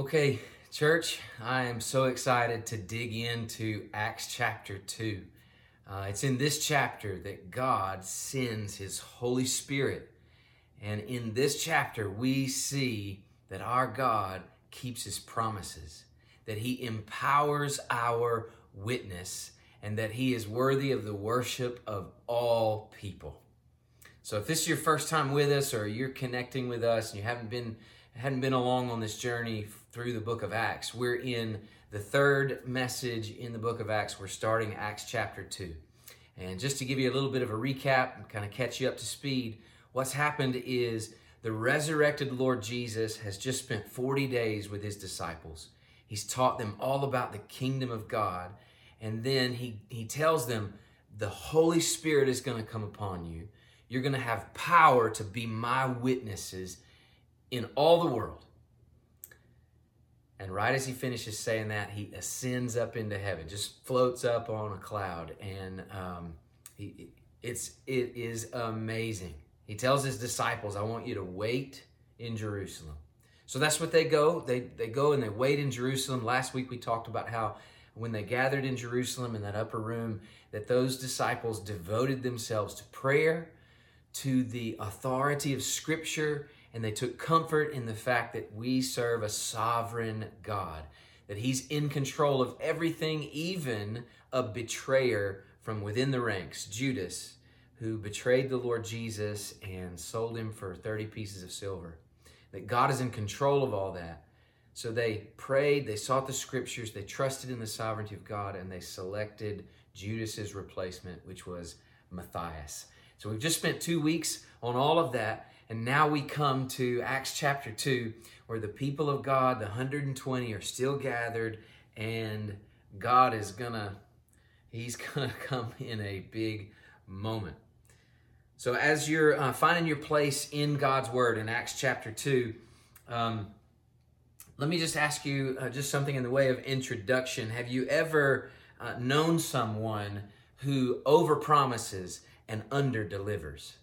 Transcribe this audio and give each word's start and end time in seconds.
Okay, 0.00 0.38
church, 0.72 1.20
I 1.42 1.64
am 1.64 1.78
so 1.82 2.04
excited 2.04 2.64
to 2.68 2.78
dig 2.78 3.14
into 3.14 3.90
Acts 3.92 4.34
chapter 4.34 4.78
2. 4.78 5.20
Uh, 5.86 6.06
it's 6.08 6.24
in 6.24 6.38
this 6.38 6.64
chapter 6.64 7.18
that 7.18 7.50
God 7.50 8.02
sends 8.02 8.78
His 8.78 8.98
Holy 8.98 9.44
Spirit. 9.44 10.10
And 10.80 11.02
in 11.02 11.34
this 11.34 11.62
chapter, 11.62 12.08
we 12.08 12.48
see 12.48 13.26
that 13.50 13.60
our 13.60 13.86
God 13.86 14.40
keeps 14.70 15.04
His 15.04 15.18
promises, 15.18 16.04
that 16.46 16.56
He 16.56 16.82
empowers 16.82 17.78
our 17.90 18.48
witness, 18.72 19.50
and 19.82 19.98
that 19.98 20.12
He 20.12 20.32
is 20.32 20.48
worthy 20.48 20.92
of 20.92 21.04
the 21.04 21.14
worship 21.14 21.78
of 21.86 22.10
all 22.26 22.90
people. 22.98 23.42
So 24.22 24.38
if 24.38 24.46
this 24.46 24.62
is 24.62 24.68
your 24.68 24.78
first 24.78 25.10
time 25.10 25.32
with 25.32 25.52
us 25.52 25.74
or 25.74 25.86
you're 25.86 26.08
connecting 26.08 26.70
with 26.70 26.84
us 26.84 27.10
and 27.10 27.18
you 27.18 27.22
haven't 27.22 27.50
been 27.50 27.76
hadn't 28.14 28.40
been 28.40 28.52
along 28.52 28.90
on 28.90 29.00
this 29.00 29.18
journey 29.18 29.66
through 29.92 30.12
the 30.12 30.20
book 30.20 30.42
of 30.42 30.52
Acts. 30.52 30.94
We're 30.94 31.16
in 31.16 31.60
the 31.90 31.98
third 31.98 32.66
message 32.66 33.30
in 33.30 33.52
the 33.52 33.58
book 33.58 33.80
of 33.80 33.90
Acts. 33.90 34.20
We're 34.20 34.28
starting 34.28 34.74
Acts 34.74 35.04
chapter 35.04 35.42
2. 35.42 35.74
And 36.38 36.60
just 36.60 36.78
to 36.78 36.84
give 36.84 36.98
you 36.98 37.10
a 37.10 37.14
little 37.14 37.30
bit 37.30 37.42
of 37.42 37.50
a 37.50 37.54
recap 37.54 38.16
and 38.16 38.28
kind 38.28 38.44
of 38.44 38.50
catch 38.50 38.80
you 38.80 38.88
up 38.88 38.96
to 38.98 39.04
speed, 39.04 39.58
what's 39.92 40.12
happened 40.12 40.54
is 40.64 41.14
the 41.42 41.52
resurrected 41.52 42.32
Lord 42.32 42.62
Jesus 42.62 43.18
has 43.18 43.36
just 43.36 43.64
spent 43.64 43.90
40 43.90 44.26
days 44.28 44.70
with 44.70 44.82
his 44.82 44.96
disciples. 44.96 45.68
He's 46.06 46.24
taught 46.24 46.58
them 46.58 46.76
all 46.78 47.04
about 47.04 47.32
the 47.32 47.38
kingdom 47.38 47.90
of 47.90 48.08
God. 48.08 48.52
And 49.00 49.24
then 49.24 49.54
he, 49.54 49.80
he 49.88 50.04
tells 50.04 50.46
them, 50.46 50.74
the 51.18 51.28
Holy 51.28 51.80
Spirit 51.80 52.28
is 52.28 52.40
going 52.40 52.56
to 52.56 52.70
come 52.70 52.84
upon 52.84 53.26
you. 53.26 53.48
You're 53.88 54.02
going 54.02 54.14
to 54.14 54.20
have 54.20 54.54
power 54.54 55.10
to 55.10 55.24
be 55.24 55.46
my 55.46 55.86
witnesses 55.86 56.78
in 57.50 57.68
all 57.74 58.04
the 58.04 58.10
world. 58.14 58.44
And 60.40 60.50
right 60.50 60.74
as 60.74 60.86
he 60.86 60.94
finishes 60.94 61.38
saying 61.38 61.68
that, 61.68 61.90
he 61.90 62.10
ascends 62.16 62.74
up 62.74 62.96
into 62.96 63.18
heaven, 63.18 63.46
just 63.46 63.84
floats 63.84 64.24
up 64.24 64.48
on 64.48 64.72
a 64.72 64.78
cloud, 64.78 65.36
and 65.38 65.84
um, 65.92 66.32
he, 66.78 67.10
it's 67.42 67.72
it 67.86 68.16
is 68.16 68.48
amazing. 68.54 69.34
He 69.66 69.74
tells 69.74 70.02
his 70.02 70.18
disciples, 70.18 70.76
"I 70.76 70.82
want 70.82 71.06
you 71.06 71.14
to 71.16 71.22
wait 71.22 71.84
in 72.18 72.38
Jerusalem." 72.38 72.96
So 73.44 73.58
that's 73.58 73.80
what 73.80 73.92
they 73.92 74.04
go. 74.04 74.40
They 74.40 74.60
they 74.60 74.86
go 74.86 75.12
and 75.12 75.22
they 75.22 75.28
wait 75.28 75.58
in 75.58 75.70
Jerusalem. 75.70 76.24
Last 76.24 76.54
week 76.54 76.70
we 76.70 76.78
talked 76.78 77.06
about 77.06 77.28
how 77.28 77.56
when 77.92 78.10
they 78.10 78.22
gathered 78.22 78.64
in 78.64 78.78
Jerusalem 78.78 79.36
in 79.36 79.42
that 79.42 79.56
upper 79.56 79.78
room, 79.78 80.22
that 80.52 80.66
those 80.66 80.96
disciples 80.96 81.60
devoted 81.60 82.22
themselves 82.22 82.72
to 82.76 82.84
prayer, 82.84 83.50
to 84.14 84.42
the 84.44 84.76
authority 84.80 85.52
of 85.52 85.62
Scripture, 85.62 86.48
and 86.72 86.84
they 86.84 86.92
took 86.92 87.18
comfort 87.18 87.72
in 87.72 87.86
the 87.86 87.94
fact 87.94 88.32
that 88.34 88.54
we 88.54 88.80
serve 88.80 89.22
a 89.22 89.28
sovereign 89.28 90.26
God, 90.42 90.82
that 91.26 91.38
He's 91.38 91.66
in 91.68 91.88
control 91.88 92.40
of 92.40 92.54
everything, 92.60 93.24
even 93.32 94.04
a 94.32 94.42
betrayer 94.42 95.44
from 95.62 95.82
within 95.82 96.10
the 96.10 96.20
ranks, 96.20 96.66
Judas, 96.66 97.34
who 97.76 97.96
betrayed 97.96 98.50
the 98.50 98.56
Lord 98.56 98.84
Jesus 98.84 99.54
and 99.62 99.98
sold 99.98 100.36
him 100.36 100.52
for 100.52 100.74
30 100.74 101.06
pieces 101.06 101.42
of 101.42 101.50
silver. 101.50 101.98
That 102.52 102.66
God 102.66 102.90
is 102.90 103.00
in 103.00 103.10
control 103.10 103.62
of 103.62 103.72
all 103.72 103.92
that. 103.92 104.24
So 104.74 104.92
they 104.92 105.28
prayed, 105.36 105.86
they 105.86 105.96
sought 105.96 106.26
the 106.26 106.32
scriptures, 106.32 106.92
they 106.92 107.02
trusted 107.02 107.50
in 107.50 107.58
the 107.58 107.66
sovereignty 107.66 108.14
of 108.14 108.24
God, 108.24 108.56
and 108.56 108.70
they 108.70 108.80
selected 108.80 109.64
Judas's 109.94 110.54
replacement, 110.54 111.26
which 111.26 111.46
was 111.46 111.76
Matthias. 112.10 112.86
So 113.18 113.28
we've 113.28 113.40
just 113.40 113.58
spent 113.58 113.80
two 113.80 114.00
weeks 114.00 114.44
on 114.62 114.76
all 114.76 114.98
of 114.98 115.12
that. 115.12 115.49
And 115.70 115.84
now 115.84 116.08
we 116.08 116.22
come 116.22 116.66
to 116.70 117.00
Acts 117.02 117.38
chapter 117.38 117.70
2, 117.70 118.12
where 118.48 118.58
the 118.58 118.66
people 118.66 119.08
of 119.08 119.22
God, 119.22 119.60
the 119.60 119.66
120, 119.66 120.52
are 120.52 120.60
still 120.60 120.96
gathered, 120.96 121.60
and 121.96 122.56
God 122.98 123.34
is 123.34 123.52
gonna, 123.52 123.94
He's 124.72 124.96
gonna 125.14 125.32
come 125.46 125.72
in 125.78 126.00
a 126.00 126.24
big 126.32 126.72
moment. 127.06 127.54
So 128.56 128.74
as 128.74 129.08
you're 129.08 129.40
uh, 129.40 129.52
finding 129.52 129.86
your 129.86 129.98
place 129.98 130.48
in 130.50 130.74
God's 130.74 131.08
Word 131.08 131.38
in 131.38 131.48
Acts 131.48 131.78
chapter 131.78 132.10
2, 132.10 132.52
um, 133.08 133.46
let 134.58 134.68
me 134.68 134.76
just 134.76 134.96
ask 134.96 135.24
you 135.24 135.56
uh, 135.60 135.68
just 135.68 135.88
something 135.88 136.16
in 136.16 136.24
the 136.24 136.30
way 136.30 136.48
of 136.48 136.58
introduction. 136.64 137.48
Have 137.50 137.68
you 137.68 137.86
ever 137.86 138.50
uh, 138.80 138.94
known 138.98 139.38
someone 139.38 140.22
who 140.56 140.96
overpromises 141.02 142.22
and 142.48 142.68
underdelivers? 142.70 143.74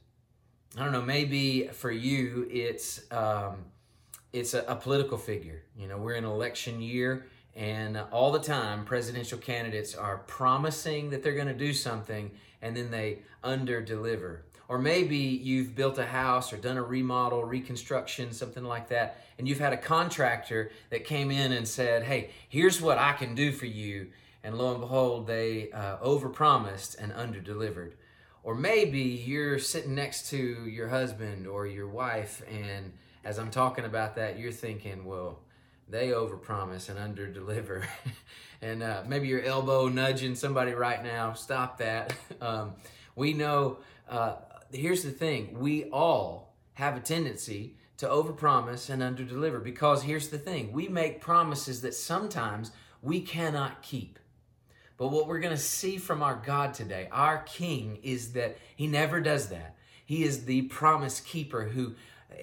I 0.75 0.83
don't 0.83 0.91
know, 0.91 1.01
maybe 1.01 1.67
for 1.67 1.91
you 1.91 2.47
it's 2.51 3.09
um, 3.11 3.65
it's 4.33 4.53
a, 4.53 4.63
a, 4.63 4.75
political 4.75 5.17
figure. 5.17 5.63
You 5.77 5.87
know, 5.87 5.97
we're 5.97 6.15
in 6.15 6.25
election 6.25 6.81
year, 6.81 7.25
and 7.55 7.97
all 8.11 8.31
the 8.31 8.39
time 8.39 8.85
presidential 8.85 9.37
candidates 9.37 9.95
are 9.95 10.17
promising 10.19 11.09
that 11.11 11.23
they're 11.23 11.35
going 11.35 11.47
to 11.47 11.53
do 11.53 11.73
something, 11.73 12.31
and 12.61 12.75
then 12.75 12.91
they 12.91 13.19
under 13.43 13.81
deliver. 13.81 14.43
Or 14.67 14.77
maybe 14.77 15.17
you've 15.17 15.73
built 15.75 15.97
a 15.97 16.05
house 16.05 16.51
or 16.51 16.57
done 16.57 16.75
a 16.75 16.83
remodel, 16.83 17.43
reconstruction, 17.45 18.33
something 18.33 18.65
like 18.65 18.89
that, 18.89 19.23
and 19.39 19.47
you've 19.47 19.59
had 19.59 19.71
a 19.71 19.77
contractor 19.77 20.71
that 20.89 21.05
came 21.05 21.31
in 21.31 21.53
and 21.53 21.67
said, 21.67 22.03
"Hey, 22.03 22.31
here's 22.49 22.81
what 22.81 22.97
I 22.97 23.13
can 23.13 23.33
do 23.33 23.53
for 23.53 23.65
you," 23.65 24.07
and 24.43 24.57
lo 24.57 24.71
and 24.71 24.81
behold, 24.81 25.25
they 25.25 25.71
uh, 25.71 25.97
overpromised 25.97 26.97
and 26.99 27.13
under 27.13 27.39
delivered. 27.39 27.95
Or 28.47 28.55
maybe 28.55 29.01
you're 29.01 29.59
sitting 29.59 29.93
next 29.93 30.29
to 30.29 30.37
your 30.37 30.87
husband 30.87 31.47
or 31.47 31.67
your 31.67 31.89
wife, 31.89 32.41
and 32.49 32.93
as 33.25 33.39
I'm 33.39 33.51
talking 33.51 33.83
about 33.83 34.15
that, 34.15 34.39
you're 34.39 34.53
thinking, 34.53 35.03
well, 35.03 35.39
they 35.89 36.11
overpromise 36.11 36.87
and 36.87 36.97
underdeliver. 36.97 37.85
and 38.61 38.81
uh, 38.81 39.03
maybe 39.05 39.27
your 39.27 39.41
elbow 39.41 39.89
nudging 39.89 40.33
somebody 40.33 40.71
right 40.71 41.03
now. 41.03 41.33
Stop 41.33 41.79
that. 41.79 42.13
Um, 42.41 42.75
we 43.17 43.33
know, 43.33 43.79
uh, 44.07 44.35
here's 44.71 45.03
the 45.03 45.11
thing 45.11 45.59
we 45.59 45.89
all 45.89 46.55
have 46.75 46.95
a 46.95 47.01
tendency 47.01 47.75
to 47.97 48.07
overpromise 48.07 48.89
and 48.89 49.01
underdeliver 49.01 49.61
because 49.61 50.03
here's 50.03 50.29
the 50.29 50.37
thing 50.37 50.71
we 50.71 50.87
make 50.87 51.19
promises 51.19 51.81
that 51.81 51.95
sometimes 51.95 52.71
we 53.01 53.19
cannot 53.19 53.81
keep. 53.81 54.19
But 54.97 55.09
what 55.09 55.27
we're 55.27 55.39
going 55.39 55.55
to 55.55 55.61
see 55.61 55.97
from 55.97 56.23
our 56.23 56.41
God 56.43 56.73
today, 56.73 57.07
our 57.11 57.39
King, 57.43 57.99
is 58.01 58.33
that 58.33 58.57
He 58.75 58.87
never 58.87 59.21
does 59.21 59.49
that. 59.49 59.75
He 60.05 60.23
is 60.23 60.45
the 60.45 60.63
promise 60.63 61.19
keeper 61.19 61.63
who, 61.63 61.93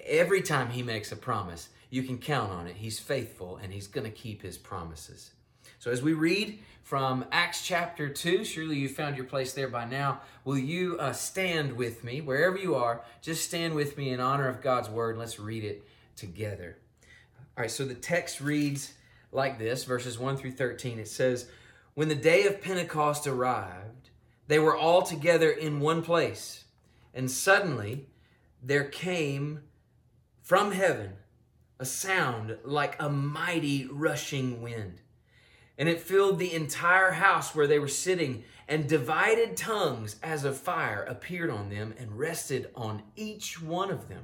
every 0.05 0.41
time 0.41 0.69
He 0.69 0.81
makes 0.81 1.11
a 1.11 1.17
promise, 1.17 1.69
you 1.89 2.03
can 2.03 2.17
count 2.17 2.51
on 2.51 2.67
it. 2.67 2.77
He's 2.77 2.99
faithful 2.99 3.57
and 3.61 3.73
He's 3.73 3.87
going 3.87 4.05
to 4.05 4.11
keep 4.11 4.41
His 4.41 4.57
promises. 4.57 5.31
So 5.79 5.91
as 5.91 6.01
we 6.01 6.13
read 6.13 6.59
from 6.83 7.25
Acts 7.31 7.65
chapter 7.65 8.07
2, 8.07 8.45
surely 8.45 8.77
you 8.77 8.87
found 8.87 9.17
your 9.17 9.25
place 9.25 9.53
there 9.53 9.67
by 9.67 9.85
now. 9.85 10.21
Will 10.45 10.57
you 10.57 10.97
uh, 10.99 11.11
stand 11.11 11.73
with 11.73 12.03
me, 12.03 12.21
wherever 12.21 12.57
you 12.57 12.75
are, 12.75 13.01
just 13.21 13.45
stand 13.45 13.73
with 13.73 13.97
me 13.97 14.11
in 14.11 14.19
honor 14.19 14.47
of 14.47 14.61
God's 14.61 14.89
word. 14.89 15.17
Let's 15.17 15.39
read 15.39 15.63
it 15.63 15.87
together. 16.15 16.77
All 17.57 17.63
right, 17.63 17.71
so 17.71 17.85
the 17.85 17.95
text 17.95 18.39
reads 18.39 18.93
like 19.31 19.59
this 19.59 19.83
verses 19.83 20.17
1 20.17 20.37
through 20.37 20.51
13. 20.51 20.99
It 20.99 21.07
says, 21.07 21.49
when 21.95 22.09
the 22.09 22.15
day 22.15 22.45
of 22.45 22.61
Pentecost 22.61 23.25
arrived, 23.25 24.09
they 24.47 24.59
were 24.59 24.75
all 24.75 25.01
together 25.01 25.49
in 25.49 25.79
one 25.79 26.01
place. 26.01 26.65
And 27.13 27.31
suddenly 27.31 28.07
there 28.61 28.83
came 28.83 29.61
from 30.41 30.73
heaven 30.73 31.13
a 31.79 31.85
sound 31.85 32.57
like 32.63 32.95
a 32.99 33.09
mighty 33.09 33.87
rushing 33.89 34.61
wind. 34.61 35.01
And 35.77 35.89
it 35.89 36.01
filled 36.01 36.39
the 36.39 36.53
entire 36.53 37.11
house 37.11 37.53
where 37.53 37.67
they 37.67 37.79
were 37.79 37.87
sitting, 37.87 38.43
and 38.67 38.87
divided 38.87 39.57
tongues 39.57 40.15
as 40.23 40.45
of 40.45 40.57
fire 40.57 41.03
appeared 41.03 41.49
on 41.49 41.69
them 41.69 41.93
and 41.97 42.17
rested 42.17 42.69
on 42.75 43.03
each 43.15 43.61
one 43.61 43.91
of 43.91 44.07
them. 44.07 44.23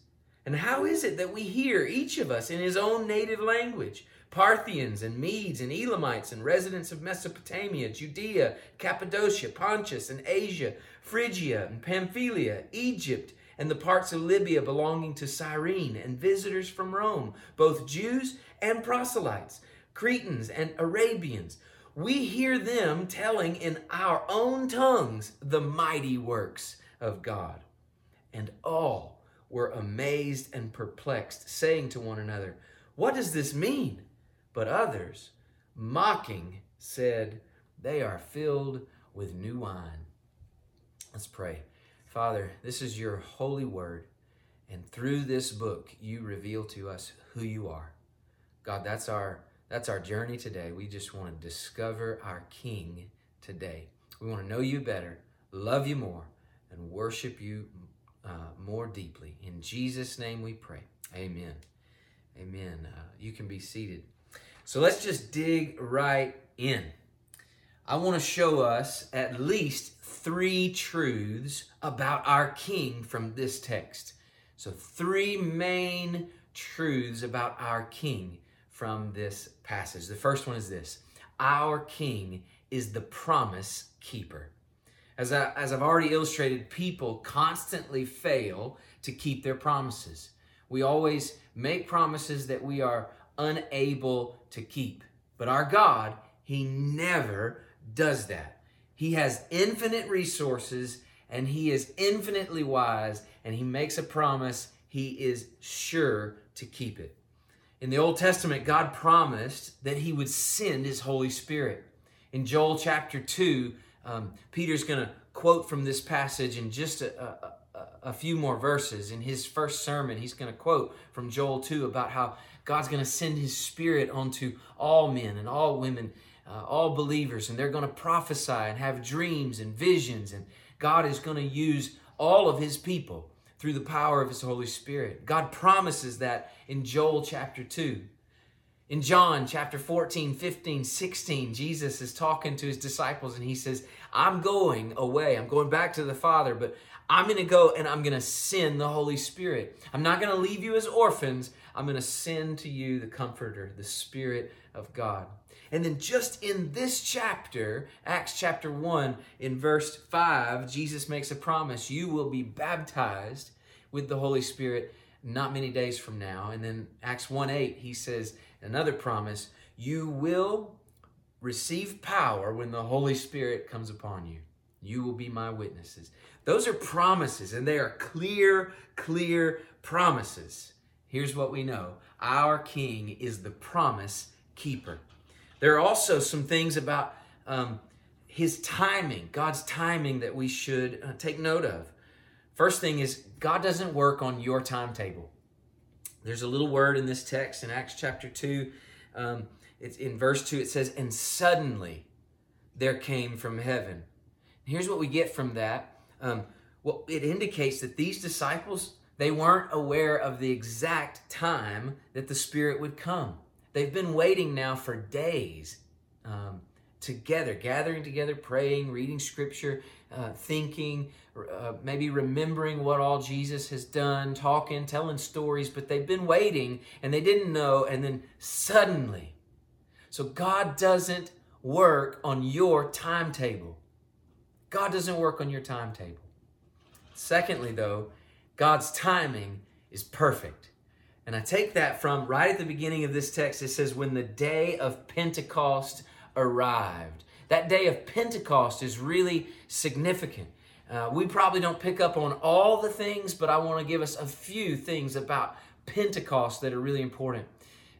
And 0.45 0.55
how 0.55 0.85
is 0.85 1.03
it 1.03 1.17
that 1.17 1.33
we 1.33 1.43
hear, 1.43 1.85
each 1.85 2.17
of 2.17 2.31
us, 2.31 2.49
in 2.49 2.59
his 2.59 2.75
own 2.75 3.07
native 3.07 3.39
language? 3.39 4.05
Parthians 4.31 5.03
and 5.03 5.17
Medes 5.17 5.59
and 5.59 5.71
Elamites 5.71 6.31
and 6.31 6.43
residents 6.43 6.91
of 6.91 7.01
Mesopotamia, 7.01 7.89
Judea, 7.89 8.55
Cappadocia, 8.77 9.49
Pontus 9.49 10.09
and 10.09 10.23
Asia, 10.25 10.73
Phrygia 11.01 11.67
and 11.67 11.81
Pamphylia, 11.81 12.63
Egypt, 12.71 13.33
and 13.57 13.69
the 13.69 13.75
parts 13.75 14.13
of 14.13 14.21
Libya 14.21 14.61
belonging 14.61 15.13
to 15.15 15.27
Cyrene, 15.27 15.97
and 15.97 16.17
visitors 16.17 16.69
from 16.69 16.95
Rome, 16.95 17.33
both 17.57 17.85
Jews 17.85 18.37
and 18.61 18.83
proselytes, 18.83 19.59
Cretans 19.93 20.49
and 20.49 20.73
Arabians. 20.79 21.57
We 21.93 22.25
hear 22.25 22.57
them 22.57 23.07
telling 23.07 23.57
in 23.57 23.79
our 23.89 24.23
own 24.29 24.69
tongues 24.69 25.33
the 25.41 25.61
mighty 25.61 26.17
works 26.17 26.77
of 27.01 27.21
God. 27.21 27.59
And 28.33 28.49
all 28.63 29.10
were 29.51 29.69
amazed 29.69 30.53
and 30.55 30.73
perplexed, 30.73 31.49
saying 31.49 31.89
to 31.89 31.99
one 31.99 32.19
another, 32.19 32.55
What 32.95 33.15
does 33.15 33.33
this 33.33 33.53
mean? 33.53 34.01
But 34.53 34.67
others, 34.67 35.31
mocking, 35.75 36.61
said, 36.79 37.41
They 37.81 38.01
are 38.01 38.19
filled 38.31 38.81
with 39.13 39.35
new 39.35 39.59
wine. 39.59 40.05
Let's 41.13 41.27
pray. 41.27 41.59
Father, 42.05 42.51
this 42.63 42.81
is 42.81 42.99
your 42.99 43.17
holy 43.17 43.65
word, 43.65 44.07
and 44.69 44.85
through 44.89 45.21
this 45.21 45.51
book, 45.51 45.95
you 46.01 46.21
reveal 46.21 46.63
to 46.65 46.89
us 46.89 47.11
who 47.33 47.43
you 47.43 47.67
are. 47.67 47.91
God, 48.63 48.83
that's 48.83 49.09
our 49.09 49.41
that's 49.69 49.87
our 49.87 50.01
journey 50.01 50.35
today. 50.35 50.73
We 50.73 50.87
just 50.87 51.13
want 51.13 51.39
to 51.39 51.47
discover 51.47 52.19
our 52.23 52.43
King 52.49 53.05
today. 53.41 53.87
We 54.19 54.29
want 54.29 54.41
to 54.41 54.47
know 54.47 54.59
you 54.59 54.81
better, 54.81 55.19
love 55.53 55.87
you 55.87 55.95
more, 55.95 56.25
and 56.71 56.91
worship 56.91 57.39
you 57.39 57.67
uh, 58.25 58.49
more 58.59 58.87
deeply. 58.87 59.37
In 59.43 59.61
Jesus' 59.61 60.19
name 60.19 60.41
we 60.41 60.53
pray. 60.53 60.81
Amen. 61.15 61.53
Amen. 62.39 62.87
Uh, 62.87 63.01
you 63.19 63.31
can 63.31 63.47
be 63.47 63.59
seated. 63.59 64.03
So 64.65 64.79
let's 64.79 65.03
just 65.03 65.31
dig 65.31 65.79
right 65.81 66.35
in. 66.57 66.83
I 67.87 67.95
want 67.97 68.13
to 68.13 68.25
show 68.25 68.61
us 68.61 69.07
at 69.11 69.41
least 69.41 69.99
three 70.01 70.71
truths 70.71 71.65
about 71.81 72.25
our 72.25 72.51
King 72.51 73.03
from 73.03 73.33
this 73.33 73.59
text. 73.59 74.13
So, 74.55 74.71
three 74.71 75.37
main 75.37 76.29
truths 76.53 77.23
about 77.23 77.57
our 77.59 77.83
King 77.85 78.37
from 78.69 79.11
this 79.13 79.49
passage. 79.63 80.07
The 80.07 80.15
first 80.15 80.47
one 80.47 80.55
is 80.55 80.69
this 80.69 80.99
Our 81.39 81.79
King 81.79 82.43
is 82.69 82.93
the 82.93 83.01
promise 83.01 83.89
keeper. 83.99 84.51
As, 85.21 85.31
I, 85.31 85.51
as 85.55 85.71
I've 85.71 85.83
already 85.83 86.13
illustrated, 86.13 86.71
people 86.71 87.17
constantly 87.17 88.05
fail 88.05 88.79
to 89.03 89.11
keep 89.11 89.43
their 89.43 89.53
promises. 89.53 90.31
We 90.67 90.81
always 90.81 91.37
make 91.53 91.87
promises 91.87 92.47
that 92.47 92.63
we 92.63 92.81
are 92.81 93.11
unable 93.37 94.41
to 94.49 94.63
keep. 94.63 95.03
But 95.37 95.47
our 95.47 95.63
God, 95.63 96.15
He 96.41 96.63
never 96.63 97.61
does 97.93 98.25
that. 98.27 98.63
He 98.95 99.13
has 99.13 99.45
infinite 99.51 100.09
resources 100.09 101.03
and 101.29 101.47
He 101.49 101.69
is 101.69 101.93
infinitely 101.97 102.63
wise, 102.63 103.21
and 103.45 103.53
He 103.53 103.63
makes 103.63 103.99
a 103.99 104.03
promise, 104.03 104.69
He 104.89 105.09
is 105.09 105.49
sure 105.59 106.37
to 106.55 106.65
keep 106.65 106.99
it. 106.99 107.15
In 107.79 107.91
the 107.91 107.99
Old 107.99 108.17
Testament, 108.17 108.65
God 108.65 108.91
promised 108.91 109.83
that 109.83 109.97
He 109.97 110.13
would 110.13 110.29
send 110.29 110.87
His 110.87 111.01
Holy 111.01 111.29
Spirit. 111.29 111.83
In 112.33 112.47
Joel 112.47 112.79
chapter 112.79 113.19
2, 113.19 113.73
um, 114.05 114.33
Peter's 114.51 114.83
going 114.83 114.99
to 114.99 115.11
quote 115.33 115.69
from 115.69 115.83
this 115.83 116.01
passage 116.01 116.57
in 116.57 116.71
just 116.71 117.01
a, 117.01 117.23
a, 117.23 117.53
a 118.03 118.13
few 118.13 118.35
more 118.35 118.57
verses. 118.57 119.11
In 119.11 119.21
his 119.21 119.45
first 119.45 119.83
sermon, 119.83 120.17
he's 120.17 120.33
going 120.33 120.51
to 120.51 120.57
quote 120.57 120.95
from 121.11 121.29
Joel 121.29 121.59
2 121.59 121.85
about 121.85 122.11
how 122.11 122.37
God's 122.65 122.87
going 122.87 123.03
to 123.03 123.09
send 123.09 123.37
his 123.37 123.55
spirit 123.55 124.09
onto 124.09 124.57
all 124.77 125.11
men 125.11 125.37
and 125.37 125.47
all 125.47 125.79
women, 125.79 126.11
uh, 126.47 126.63
all 126.63 126.95
believers, 126.95 127.49
and 127.49 127.57
they're 127.57 127.69
going 127.69 127.87
to 127.87 127.87
prophesy 127.87 128.51
and 128.51 128.77
have 128.77 129.03
dreams 129.03 129.59
and 129.59 129.73
visions. 129.75 130.33
And 130.33 130.45
God 130.79 131.05
is 131.05 131.19
going 131.19 131.37
to 131.37 131.43
use 131.43 131.97
all 132.17 132.49
of 132.49 132.59
his 132.59 132.77
people 132.77 133.29
through 133.57 133.73
the 133.73 133.79
power 133.79 134.21
of 134.21 134.29
his 134.29 134.41
Holy 134.41 134.65
Spirit. 134.65 135.25
God 135.25 135.51
promises 135.51 136.17
that 136.19 136.53
in 136.67 136.83
Joel 136.83 137.23
chapter 137.23 137.63
2. 137.63 138.01
In 138.91 139.01
John 139.01 139.47
chapter 139.47 139.79
14, 139.79 140.33
15, 140.33 140.83
16, 140.83 141.53
Jesus 141.53 142.01
is 142.01 142.13
talking 142.13 142.57
to 142.57 142.65
his 142.65 142.75
disciples 142.75 143.35
and 143.35 143.43
he 143.45 143.55
says, 143.55 143.85
I'm 144.11 144.41
going 144.41 144.95
away. 144.97 145.37
I'm 145.37 145.47
going 145.47 145.69
back 145.69 145.93
to 145.93 146.03
the 146.03 146.13
Father, 146.13 146.53
but 146.53 146.75
I'm 147.09 147.23
going 147.23 147.37
to 147.37 147.45
go 147.45 147.73
and 147.73 147.87
I'm 147.87 148.03
going 148.03 148.11
to 148.11 148.19
send 148.19 148.81
the 148.81 148.89
Holy 148.89 149.15
Spirit. 149.15 149.79
I'm 149.93 150.03
not 150.03 150.19
going 150.19 150.35
to 150.35 150.41
leave 150.41 150.61
you 150.61 150.75
as 150.75 150.87
orphans. 150.87 151.51
I'm 151.73 151.85
going 151.85 151.95
to 151.95 152.01
send 152.01 152.59
to 152.59 152.69
you 152.69 152.99
the 152.99 153.07
Comforter, 153.07 153.71
the 153.77 153.83
Spirit 153.85 154.53
of 154.75 154.91
God. 154.91 155.25
And 155.71 155.85
then, 155.85 155.97
just 155.97 156.43
in 156.43 156.73
this 156.73 156.99
chapter, 156.99 157.87
Acts 158.05 158.37
chapter 158.37 158.69
1, 158.69 159.15
in 159.39 159.57
verse 159.57 159.95
5, 159.95 160.69
Jesus 160.69 161.07
makes 161.07 161.31
a 161.31 161.35
promise 161.37 161.89
you 161.89 162.09
will 162.09 162.29
be 162.29 162.43
baptized 162.43 163.51
with 163.89 164.09
the 164.09 164.19
Holy 164.19 164.41
Spirit 164.41 164.93
not 165.23 165.53
many 165.53 165.69
days 165.69 165.97
from 165.97 166.19
now. 166.19 166.49
And 166.51 166.61
then, 166.61 166.87
Acts 167.01 167.29
1 167.29 167.49
8, 167.49 167.77
he 167.77 167.93
says 167.93 168.33
another 168.61 168.93
promise 168.93 169.49
you 169.77 170.07
will 170.07 170.75
receive 171.41 172.01
power 172.01 172.53
when 172.53 172.71
the 172.71 172.83
Holy 172.83 173.15
Spirit 173.15 173.69
comes 173.69 173.89
upon 173.89 174.27
you. 174.27 174.39
You 174.81 175.03
will 175.03 175.13
be 175.13 175.29
my 175.29 175.49
witnesses. 175.49 176.11
Those 176.45 176.67
are 176.67 176.73
promises, 176.73 177.53
and 177.53 177.67
they 177.67 177.77
are 177.77 177.95
clear, 177.99 178.73
clear 178.95 179.61
promises. 179.81 180.73
Here's 181.07 181.35
what 181.35 181.51
we 181.51 181.63
know 181.63 181.95
our 182.19 182.59
King 182.59 183.17
is 183.19 183.41
the 183.41 183.49
promise 183.49 184.27
keeper. 184.55 184.99
There 185.59 185.75
are 185.75 185.79
also 185.79 186.19
some 186.19 186.43
things 186.43 186.77
about 186.77 187.15
um, 187.47 187.79
his 188.27 188.61
timing, 188.61 189.29
God's 189.31 189.63
timing, 189.63 190.19
that 190.21 190.35
we 190.35 190.47
should 190.47 191.01
uh, 191.03 191.13
take 191.17 191.39
note 191.39 191.65
of. 191.65 191.91
First 192.53 192.81
thing 192.81 192.99
is, 192.99 193.23
God 193.39 193.63
doesn't 193.63 193.93
work 193.93 194.21
on 194.21 194.39
your 194.39 194.61
timetable. 194.61 195.29
There's 196.23 196.41
a 196.41 196.47
little 196.47 196.67
word 196.67 196.97
in 196.97 197.05
this 197.05 197.23
text 197.23 197.63
in 197.63 197.71
Acts 197.71 197.95
chapter 197.95 198.29
2. 198.29 198.71
Um, 199.15 199.47
it's 199.79 199.97
in 199.97 200.17
verse 200.17 200.47
2, 200.47 200.59
it 200.59 200.69
says, 200.69 200.93
And 200.95 201.13
suddenly 201.13 202.05
there 202.75 202.97
came 202.97 203.37
from 203.37 203.57
heaven. 203.57 204.03
Here's 204.63 204.87
what 204.87 204.99
we 204.99 205.07
get 205.07 205.33
from 205.33 205.55
that 205.55 205.97
um, 206.21 206.43
well, 206.83 207.03
it 207.07 207.23
indicates 207.23 207.81
that 207.81 207.97
these 207.97 208.21
disciples, 208.21 208.93
they 209.17 209.31
weren't 209.31 209.69
aware 209.71 210.15
of 210.15 210.39
the 210.39 210.51
exact 210.51 211.29
time 211.29 211.97
that 212.13 212.27
the 212.27 212.35
Spirit 212.35 212.79
would 212.79 212.97
come. 212.97 213.37
They've 213.73 213.93
been 213.93 214.13
waiting 214.13 214.53
now 214.53 214.75
for 214.75 214.95
days 214.95 215.77
um, 216.25 216.61
together, 216.99 217.53
gathering 217.53 218.03
together, 218.03 218.35
praying, 218.35 218.91
reading 218.91 219.19
scripture, 219.19 219.83
uh, 220.11 220.33
thinking, 220.33 221.11
uh, 221.37 221.73
maybe 221.83 222.09
remembering 222.09 222.83
what 222.83 222.99
all 222.99 223.21
Jesus 223.21 223.69
has 223.69 223.85
done, 223.85 224.33
talking, 224.33 224.85
telling 224.85 225.17
stories, 225.17 225.69
but 225.69 225.87
they've 225.87 226.05
been 226.05 226.25
waiting 226.25 226.79
and 227.01 227.13
they 227.13 227.21
didn't 227.21 227.53
know, 227.53 227.85
and 227.85 228.03
then 228.03 228.23
suddenly. 228.37 229.33
So 230.09 230.25
God 230.25 230.75
doesn't 230.75 231.31
work 231.63 232.19
on 232.23 232.43
your 232.43 232.91
timetable. 232.91 233.77
God 234.69 234.91
doesn't 234.91 235.17
work 235.17 235.39
on 235.39 235.49
your 235.49 235.61
timetable. 235.61 236.17
Secondly, 237.13 237.71
though, 237.71 238.07
God's 238.57 238.91
timing 238.91 239.61
is 239.89 240.03
perfect. 240.03 240.69
And 241.25 241.35
I 241.35 241.39
take 241.39 241.73
that 241.75 242.01
from 242.01 242.25
right 242.25 242.51
at 242.51 242.57
the 242.57 242.65
beginning 242.65 243.03
of 243.03 243.13
this 243.13 243.33
text. 243.33 243.61
It 243.61 243.69
says, 243.69 243.95
When 243.95 244.13
the 244.13 244.23
day 244.23 244.77
of 244.77 245.07
Pentecost 245.07 246.03
arrived. 246.35 247.23
That 247.49 247.69
day 247.69 247.87
of 247.87 248.05
Pentecost 248.05 248.81
is 248.81 248.97
really 248.97 249.47
significant. 249.67 250.47
Uh, 250.91 251.09
we 251.09 251.25
probably 251.25 251.61
don't 251.61 251.79
pick 251.79 252.01
up 252.01 252.17
on 252.17 252.33
all 252.33 252.81
the 252.81 252.89
things, 252.89 253.33
but 253.33 253.49
I 253.49 253.57
want 253.57 253.79
to 253.79 253.85
give 253.85 254.01
us 254.01 254.17
a 254.17 254.25
few 254.25 254.75
things 254.75 255.15
about 255.15 255.55
Pentecost 255.85 256.59
that 256.61 256.73
are 256.73 256.81
really 256.81 257.01
important. 257.01 257.47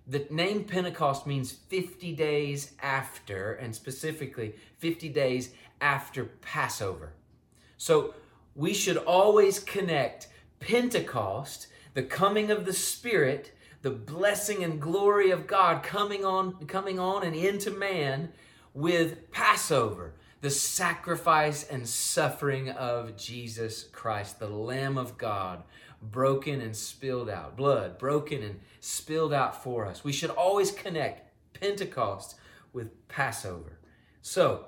The 0.07 0.27
name 0.29 0.65
Pentecost 0.65 1.25
means 1.25 1.53
50 1.53 2.11
days 2.11 2.73
after, 2.81 3.53
and 3.53 3.73
specifically 3.73 4.55
50 4.79 5.07
days 5.07 5.53
after 5.79 6.25
Passover. 6.25 7.13
So 7.77 8.13
we 8.55 8.73
should 8.73 8.97
always 8.97 9.59
connect 9.59 10.27
Pentecost, 10.59 11.67
the 11.93 12.03
coming 12.03 12.51
of 12.51 12.65
the 12.65 12.73
Spirit, 12.73 13.53
the 13.83 13.89
blessing 13.89 14.65
and 14.65 14.81
glory 14.81 15.31
of 15.31 15.47
God 15.47 15.81
coming 15.81 16.25
on, 16.25 16.65
coming 16.65 16.99
on 16.99 17.23
and 17.23 17.37
into 17.37 17.71
man 17.71 18.33
with 18.73 19.31
Passover, 19.31 20.13
the 20.41 20.49
sacrifice 20.49 21.63
and 21.63 21.87
suffering 21.87 22.69
of 22.69 23.15
Jesus 23.15 23.83
Christ, 23.83 24.39
the 24.39 24.47
Lamb 24.47 24.97
of 24.97 25.17
God, 25.17 25.63
broken 26.01 26.61
and 26.61 26.75
spilled 26.75 27.29
out, 27.29 27.55
blood 27.55 27.99
broken 27.99 28.41
and 28.41 28.59
spilled 28.79 29.33
out 29.33 29.63
for 29.63 29.85
us. 29.85 30.03
We 30.03 30.11
should 30.11 30.31
always 30.31 30.71
connect 30.71 31.29
Pentecost 31.53 32.35
with 32.73 33.07
Passover. 33.07 33.77
So, 34.23 34.65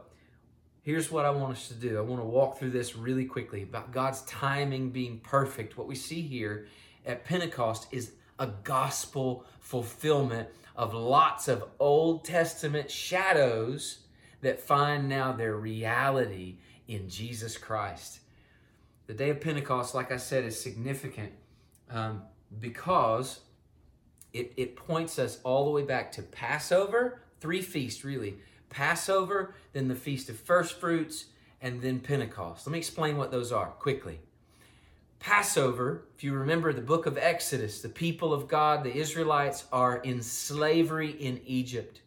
here's 0.83 1.09
what 1.09 1.25
I 1.25 1.31
want 1.31 1.53
us 1.53 1.67
to 1.69 1.73
do. 1.73 1.97
I 1.97 2.01
want 2.01 2.21
to 2.21 2.27
walk 2.27 2.59
through 2.59 2.71
this 2.71 2.95
really 2.95 3.25
quickly 3.25 3.63
about 3.63 3.91
God's 3.91 4.21
timing 4.21 4.91
being 4.91 5.19
perfect. 5.21 5.75
What 5.75 5.87
we 5.87 5.95
see 5.95 6.21
here 6.21 6.67
at 7.03 7.25
Pentecost 7.25 7.87
is 7.91 8.11
a 8.37 8.47
gospel 8.63 9.45
fulfillment 9.59 10.49
of 10.75 10.93
lots 10.93 11.47
of 11.47 11.63
Old 11.79 12.25
Testament 12.25 12.91
shadows 12.91 14.02
that 14.43 14.59
find 14.59 15.09
now 15.09 15.31
their 15.31 15.55
reality 15.55 16.57
in 16.87 17.09
Jesus 17.09 17.57
Christ. 17.57 18.19
The 19.07 19.13
day 19.13 19.29
of 19.29 19.41
Pentecost, 19.41 19.95
like 19.95 20.11
I 20.11 20.17
said, 20.17 20.45
is 20.45 20.59
significant 20.59 21.31
um, 21.89 22.21
because 22.59 23.41
it, 24.31 24.53
it 24.55 24.75
points 24.75 25.19
us 25.19 25.39
all 25.43 25.65
the 25.65 25.71
way 25.71 25.83
back 25.83 26.11
to 26.13 26.21
Passover, 26.21 27.21
three 27.39 27.61
feasts 27.61 28.03
really 28.05 28.35
Passover, 28.69 29.53
then 29.73 29.87
the 29.87 29.95
Feast 29.95 30.29
of 30.29 30.39
First 30.39 30.79
Fruits, 30.79 31.25
and 31.61 31.81
then 31.81 31.99
Pentecost. 31.99 32.65
Let 32.65 32.73
me 32.73 32.79
explain 32.79 33.17
what 33.17 33.31
those 33.31 33.51
are 33.51 33.67
quickly. 33.67 34.19
Passover, 35.19 36.05
if 36.17 36.23
you 36.23 36.33
remember 36.33 36.73
the 36.73 36.81
book 36.81 37.05
of 37.05 37.17
Exodus, 37.17 37.81
the 37.81 37.87
people 37.87 38.33
of 38.33 38.47
God, 38.47 38.83
the 38.83 38.93
Israelites, 38.93 39.65
are 39.71 39.97
in 39.97 40.21
slavery 40.21 41.11
in 41.11 41.39
Egypt. 41.45 42.01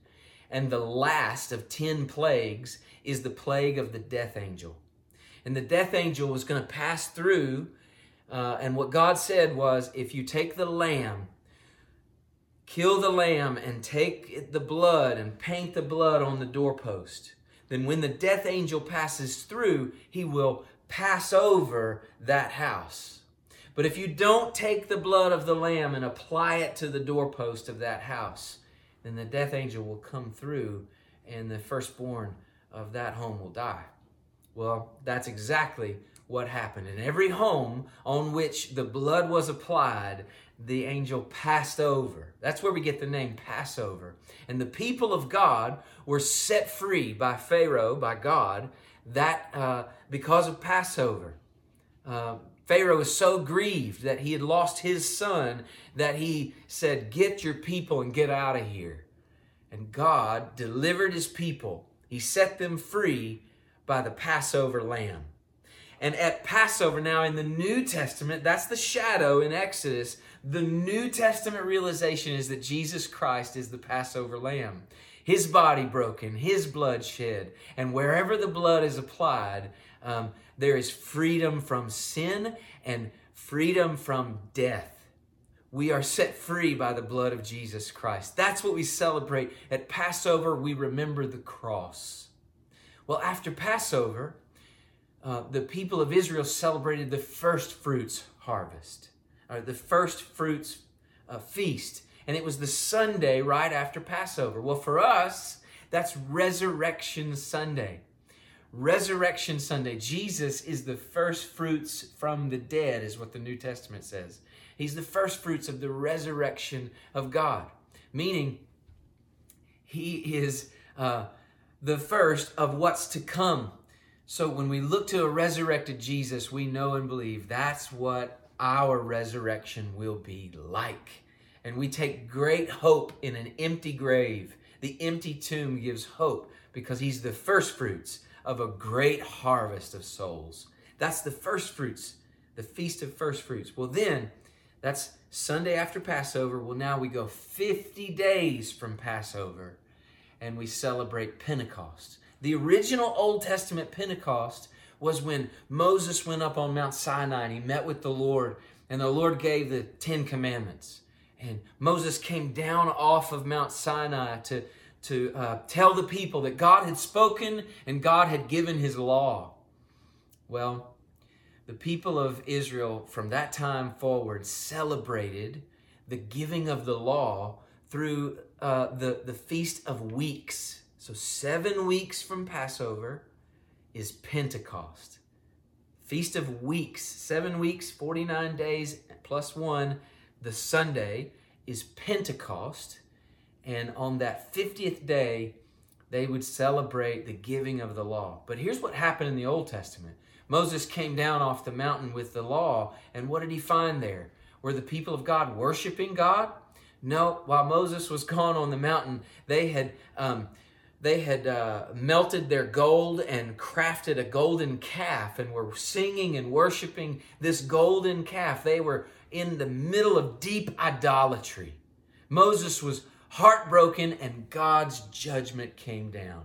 And 0.51 0.71
the 0.71 0.79
last 0.79 1.53
of 1.53 1.69
10 1.69 2.07
plagues 2.07 2.79
is 3.05 3.23
the 3.23 3.31
plague 3.31 3.79
of 3.79 3.93
the 3.93 3.99
death 3.99 4.37
angel. 4.37 4.77
And 5.45 5.57
the 5.57 5.61
death 5.61 5.95
angel 5.95 6.29
was 6.29 6.45
going 6.45 6.61
to 6.61 6.67
pass 6.67 7.09
through. 7.09 7.69
Uh, 8.31 8.59
and 8.61 8.75
what 8.77 8.91
God 8.91 9.19
said 9.19 9.57
was 9.57 9.91
if 9.95 10.15
you 10.15 10.25
take 10.25 10.57
the 10.57 10.67
lamb, 10.67 11.29
kill 12.67 13.01
the 13.01 13.11
lamb, 13.11 13.57
and 13.57 13.83
take 13.83 14.53
the 14.53 14.61
blood 14.61 15.19
and 15.19 15.39
paint 15.39 15.75
the 15.75 15.83
blood 15.83 16.23
on 16.23 16.41
the 16.41 16.47
doorpost, 16.47 17.35
then 17.69 17.85
when 17.85 18.01
the 18.01 18.09
death 18.09 18.47
angel 18.47 18.81
passes 18.81 19.43
through, 19.43 19.93
he 20.11 20.25
will 20.25 20.65
pass 20.89 21.33
over 21.33 22.03
that 22.21 22.53
house. 22.53 23.21
But 23.75 23.87
if 23.87 23.99
you 23.99 24.09
don't 24.09 24.55
take 24.55 24.89
the 24.89 24.97
blood 24.97 25.33
of 25.33 25.47
the 25.47 25.55
lamb 25.55 25.95
and 25.95 26.05
apply 26.05 26.57
it 26.57 26.77
to 26.77 26.89
the 26.89 27.01
doorpost 27.01 27.69
of 27.69 27.79
that 27.81 28.03
house, 28.03 28.59
then 29.07 29.15
the 29.15 29.25
death 29.25 29.55
angel 29.55 29.85
will 29.85 29.97
come 29.97 30.33
through 30.33 30.87
and 31.29 31.51
the 31.51 31.59
firstborn 31.59 32.35
of 32.73 32.93
that 32.93 33.15
home 33.15 33.41
will 33.41 33.51
die. 33.51 33.85
Well, 34.55 34.91
that's 35.05 35.29
exactly 35.29 35.97
what 36.27 36.49
happened. 36.49 36.89
In 36.89 36.99
every 36.99 37.29
home 37.29 37.87
on 38.05 38.33
which 38.33 38.75
the 38.75 38.85
blood 38.85 39.31
was 39.31 39.49
applied, 39.49 40.25
the 40.59 40.87
angel 40.87 41.23
passed 41.23 41.79
over. 41.79 42.35
That's 42.41 42.63
where 42.63 42.73
we 42.73 42.81
get 42.81 42.99
the 42.99 43.07
name 43.07 43.37
Passover. 43.37 44.17
And 44.49 44.61
the 44.61 44.67
people 44.67 45.13
of 45.13 45.29
God 45.29 45.79
were 46.05 46.19
set 46.19 46.69
free 46.69 47.13
by 47.13 47.37
Pharaoh, 47.37 47.95
by 47.95 48.17
God, 48.17 48.71
that 49.07 49.51
uh, 49.55 49.85
because 50.11 50.49
of 50.49 50.61
Passover. 50.61 51.35
Uh, 52.05 52.37
Pharaoh 52.67 52.99
was 52.99 53.17
so 53.17 53.39
grieved 53.39 54.03
that 54.03 54.21
he 54.21 54.33
had 54.33 54.43
lost 54.43 54.81
his 54.81 55.17
son 55.17 55.65
that 55.95 56.17
he 56.17 56.55
said, 56.67 57.11
Get 57.11 57.45
your 57.45 57.55
people 57.55 58.01
and 58.01 58.13
get 58.13 58.29
out 58.29 58.57
of 58.57 58.67
here. 58.67 59.05
And 59.71 59.93
God 59.93 60.57
delivered 60.57 61.15
his 61.15 61.29
people. 61.29 61.87
He 62.09 62.19
set 62.19 62.59
them 62.59 62.77
free 62.77 63.43
by 63.87 64.03
the 64.03 64.11
Passover 64.11 64.83
lamb. 64.83 65.25
And 66.01 66.15
at 66.17 66.45
Passover, 66.45 67.01
now 67.01 67.23
in 67.23 67.37
the 67.37 67.43
New 67.43 67.85
Testament, 67.85 68.45
that's 68.45 68.67
the 68.67 68.77
shadow 68.77 69.41
in 69.41 69.53
Exodus. 69.53 70.19
The 70.45 70.63
New 70.63 71.09
Testament 71.09 71.65
realization 71.65 72.35
is 72.35 72.49
that 72.49 72.63
Jesus 72.63 73.07
Christ 73.07 73.57
is 73.57 73.71
the 73.71 73.79
Passover 73.79 74.39
lamb. 74.39 74.83
His 75.25 75.47
body 75.47 75.85
broken, 75.85 76.37
his 76.37 76.67
blood 76.67 77.05
shed. 77.05 77.53
And 77.77 77.93
wherever 77.93 78.37
the 78.37 78.47
blood 78.47 78.85
is 78.85 78.99
applied, 78.99 79.71
um, 80.07 80.31
there 80.57 80.77
is 80.77 80.91
freedom 80.91 81.61
from 81.61 81.91
sin 81.91 82.57
and 82.85 83.11
freedom 83.35 83.97
from 83.97 84.39
death. 84.55 84.93
We 85.73 85.91
are 85.91 86.03
set 86.03 86.37
free 86.37 86.75
by 86.75 86.93
the 86.93 87.03
blood 87.03 87.33
of 87.33 87.43
Jesus 87.43 87.91
Christ. 87.91 88.37
That's 88.37 88.63
what 88.63 88.73
we 88.73 88.85
celebrate. 88.85 89.53
At 89.71 89.89
Passover, 89.89 90.57
we 90.57 90.73
remember 90.73 91.27
the 91.27 91.39
cross. 91.39 92.29
Well, 93.07 93.19
after 93.19 93.51
Passover, 93.51 94.37
uh, 95.25 95.43
the 95.51 95.61
people 95.61 96.01
of 96.01 96.13
Israel 96.13 96.45
celebrated 96.45 97.11
the 97.11 97.19
first 97.19 97.75
fruits 97.75 98.25
harvest, 98.39 99.09
or 99.51 99.61
the 99.61 99.75
first 99.75 100.23
fruits 100.23 100.79
uh, 101.29 101.39
feast. 101.39 102.03
And 102.29 102.37
it 102.37 102.45
was 102.45 102.59
the 102.59 102.67
Sunday 102.69 103.43
right 103.43 103.73
after 103.73 104.01
Passover. 104.01 104.61
Well, 104.61 104.77
for 104.77 105.01
us, 105.01 105.59
that's 105.91 106.17
Resurrection 106.17 107.35
Sunday. 107.35 108.01
Resurrection 108.77 109.59
Sunday. 109.59 109.97
Jesus 109.97 110.61
is 110.61 110.85
the 110.85 110.97
first 110.97 111.47
fruits 111.47 112.03
from 112.19 112.51
the 112.51 112.59
dead, 112.59 113.03
is 113.03 113.19
what 113.19 113.33
the 113.33 113.39
New 113.39 113.57
Testament 113.57 114.05
says. 114.05 114.41
He's 114.77 114.95
the 114.95 115.01
first 115.01 115.43
fruits 115.43 115.67
of 115.71 115.81
the 115.81 115.89
resurrection 115.89 116.91
of 117.15 117.31
God, 117.31 117.65
meaning 118.13 118.59
he 119.87 120.17
is 120.17 120.69
uh, 120.99 121.25
the 121.81 121.97
first 121.97 122.53
of 122.59 122.75
what's 122.75 123.07
to 123.09 123.21
come. 123.21 123.71
So 124.27 124.47
when 124.47 124.69
we 124.69 124.83
look 124.83 125.07
to 125.07 125.25
a 125.25 125.29
resurrected 125.29 125.99
Jesus, 125.99 126.53
we 126.53 126.67
know 126.67 126.97
and 126.97 127.09
believe 127.09 127.49
that's 127.49 127.91
what 127.91 128.51
our 128.61 128.99
resurrection 128.99 129.97
will 129.97 130.17
be 130.17 130.53
like. 130.55 131.23
And 131.65 131.77
we 131.77 131.89
take 131.89 132.29
great 132.29 132.69
hope 132.69 133.15
in 133.23 133.37
an 133.37 133.53
empty 133.59 133.95
grave. 133.95 134.55
The 134.83 135.01
empty 135.01 135.33
tomb 135.33 135.81
gives 135.81 136.05
hope 136.05 136.53
because 136.75 137.01
he's 137.01 137.23
the 137.23 137.33
first 137.33 137.75
fruits 137.75 138.21
of 138.47 138.61
a 138.61 138.69
great 138.69 139.21
harvest 139.21 139.93
of 139.95 140.05
souls. 140.05 140.69
That's 140.99 141.21
the 141.21 141.31
first 141.31 141.73
fruits, 141.73 142.15
the 142.55 142.63
feast 142.63 143.03
of 143.03 143.13
first 143.13 143.43
fruits. 143.43 143.77
Well, 143.77 143.89
then, 143.89 144.31
that's 144.81 145.11
Sunday 145.31 145.75
after 145.75 146.01
Passover. 146.01 146.59
Well, 146.59 146.77
now 146.77 146.99
we 146.99 147.09
go 147.09 147.27
50 147.27 148.09
days 148.13 148.73
from 148.73 148.97
Passover 148.97 149.77
and 150.41 150.57
we 150.57 150.67
celebrate 150.67 151.41
Pentecost. 151.41 152.19
The 152.41 152.55
original 152.55 153.13
Old 153.17 153.43
Testament 153.43 153.91
Pentecost 153.91 154.69
was 155.01 155.21
when 155.21 155.51
Moses 155.69 156.25
went 156.25 156.43
up 156.43 156.57
on 156.57 156.75
Mount 156.75 156.95
Sinai 156.95 157.45
and 157.45 157.53
he 157.53 157.61
met 157.61 157.85
with 157.85 158.03
the 158.03 158.11
Lord, 158.11 158.57
and 158.89 159.01
the 159.01 159.09
Lord 159.09 159.39
gave 159.39 159.71
the 159.71 159.83
Ten 159.83 160.25
Commandments. 160.25 161.01
And 161.41 161.61
Moses 161.79 162.19
came 162.19 162.53
down 162.53 162.89
off 162.89 163.33
of 163.33 163.45
Mount 163.45 163.73
Sinai 163.73 164.39
to, 164.39 164.63
to 165.03 165.33
uh, 165.35 165.59
tell 165.69 165.95
the 165.95 166.03
people 166.03 166.43
that 166.43 166.57
God 166.57 166.85
had 166.85 166.99
spoken 166.99 167.65
and 167.87 168.03
God 168.03 168.29
had 168.29 168.49
given 168.49 168.79
his 168.79 168.97
law. 168.97 169.55
Well, 170.49 170.97
the 171.67 171.73
people 171.73 172.19
of 172.19 172.43
Israel 172.47 173.07
from 173.09 173.31
that 173.31 173.53
time 173.53 173.95
forward 173.99 174.47
celebrated 174.47 175.63
the 176.09 176.17
giving 176.17 176.69
of 176.69 176.85
the 176.85 176.99
law 176.99 177.59
through 177.89 178.39
uh, 178.61 178.89
the, 178.95 179.21
the 179.25 179.35
Feast 179.35 179.87
of 179.87 180.13
Weeks. 180.13 180.83
So, 180.99 181.13
seven 181.13 181.87
weeks 181.87 182.23
from 182.23 182.47
Passover 182.47 183.23
is 183.95 184.13
Pentecost. 184.13 185.19
Feast 186.05 186.37
of 186.37 186.63
Weeks, 186.63 187.05
seven 187.05 187.59
weeks, 187.59 187.91
49 187.91 188.57
days 188.57 189.01
plus 189.25 189.57
one, 189.57 190.01
the 190.41 190.53
Sunday 190.53 191.33
is 191.67 191.83
Pentecost. 191.83 193.01
And 193.67 193.93
on 193.97 194.19
that 194.19 194.55
50th 194.55 195.05
day, 195.05 195.57
they 196.11 196.27
would 196.27 196.45
celebrate 196.45 197.27
the 197.27 197.33
giving 197.33 197.81
of 197.81 197.97
the 197.97 198.05
law. 198.05 198.41
But 198.47 198.59
here's 198.59 198.81
what 198.81 198.95
happened 198.95 199.29
in 199.29 199.37
the 199.37 199.47
Old 199.47 199.67
Testament 199.67 200.17
Moses 200.49 200.87
came 200.87 201.17
down 201.17 201.43
off 201.43 201.65
the 201.65 201.73
mountain 201.73 202.13
with 202.13 202.33
the 202.33 202.43
law, 202.43 202.95
and 203.13 203.29
what 203.29 203.43
did 203.43 203.51
he 203.51 203.59
find 203.59 204.03
there? 204.03 204.31
Were 204.63 204.73
the 204.73 204.83
people 204.83 205.13
of 205.13 205.25
God 205.25 205.57
worshiping 205.57 206.15
God? 206.15 206.53
No, 207.03 207.43
while 207.47 207.65
Moses 207.65 208.09
was 208.09 208.25
gone 208.25 208.57
on 208.57 208.71
the 208.71 208.77
mountain, 208.77 209.21
they 209.47 209.69
had 209.69 209.93
um, 210.17 210.49
they 211.01 211.21
had 211.21 211.47
uh, 211.47 211.87
melted 211.95 212.49
their 212.49 212.65
gold 212.65 213.21
and 213.21 213.59
crafted 213.59 214.17
a 214.17 214.25
golden 214.25 214.79
calf 214.79 215.39
and 215.39 215.53
were 215.53 215.75
singing 215.77 216.37
and 216.37 216.51
worshiping 216.51 217.21
this 217.39 217.61
golden 217.61 218.25
calf. 218.25 218.65
They 218.65 218.81
were 218.81 219.07
in 219.31 219.59
the 219.59 219.67
middle 219.67 220.17
of 220.17 220.41
deep 220.41 220.71
idolatry. 220.81 221.75
Moses 222.29 222.83
was 222.83 223.03
heartbroken, 223.37 224.15
and 224.15 224.49
God's 224.49 225.01
judgment 225.13 225.77
came 225.77 226.11
down. 226.11 226.45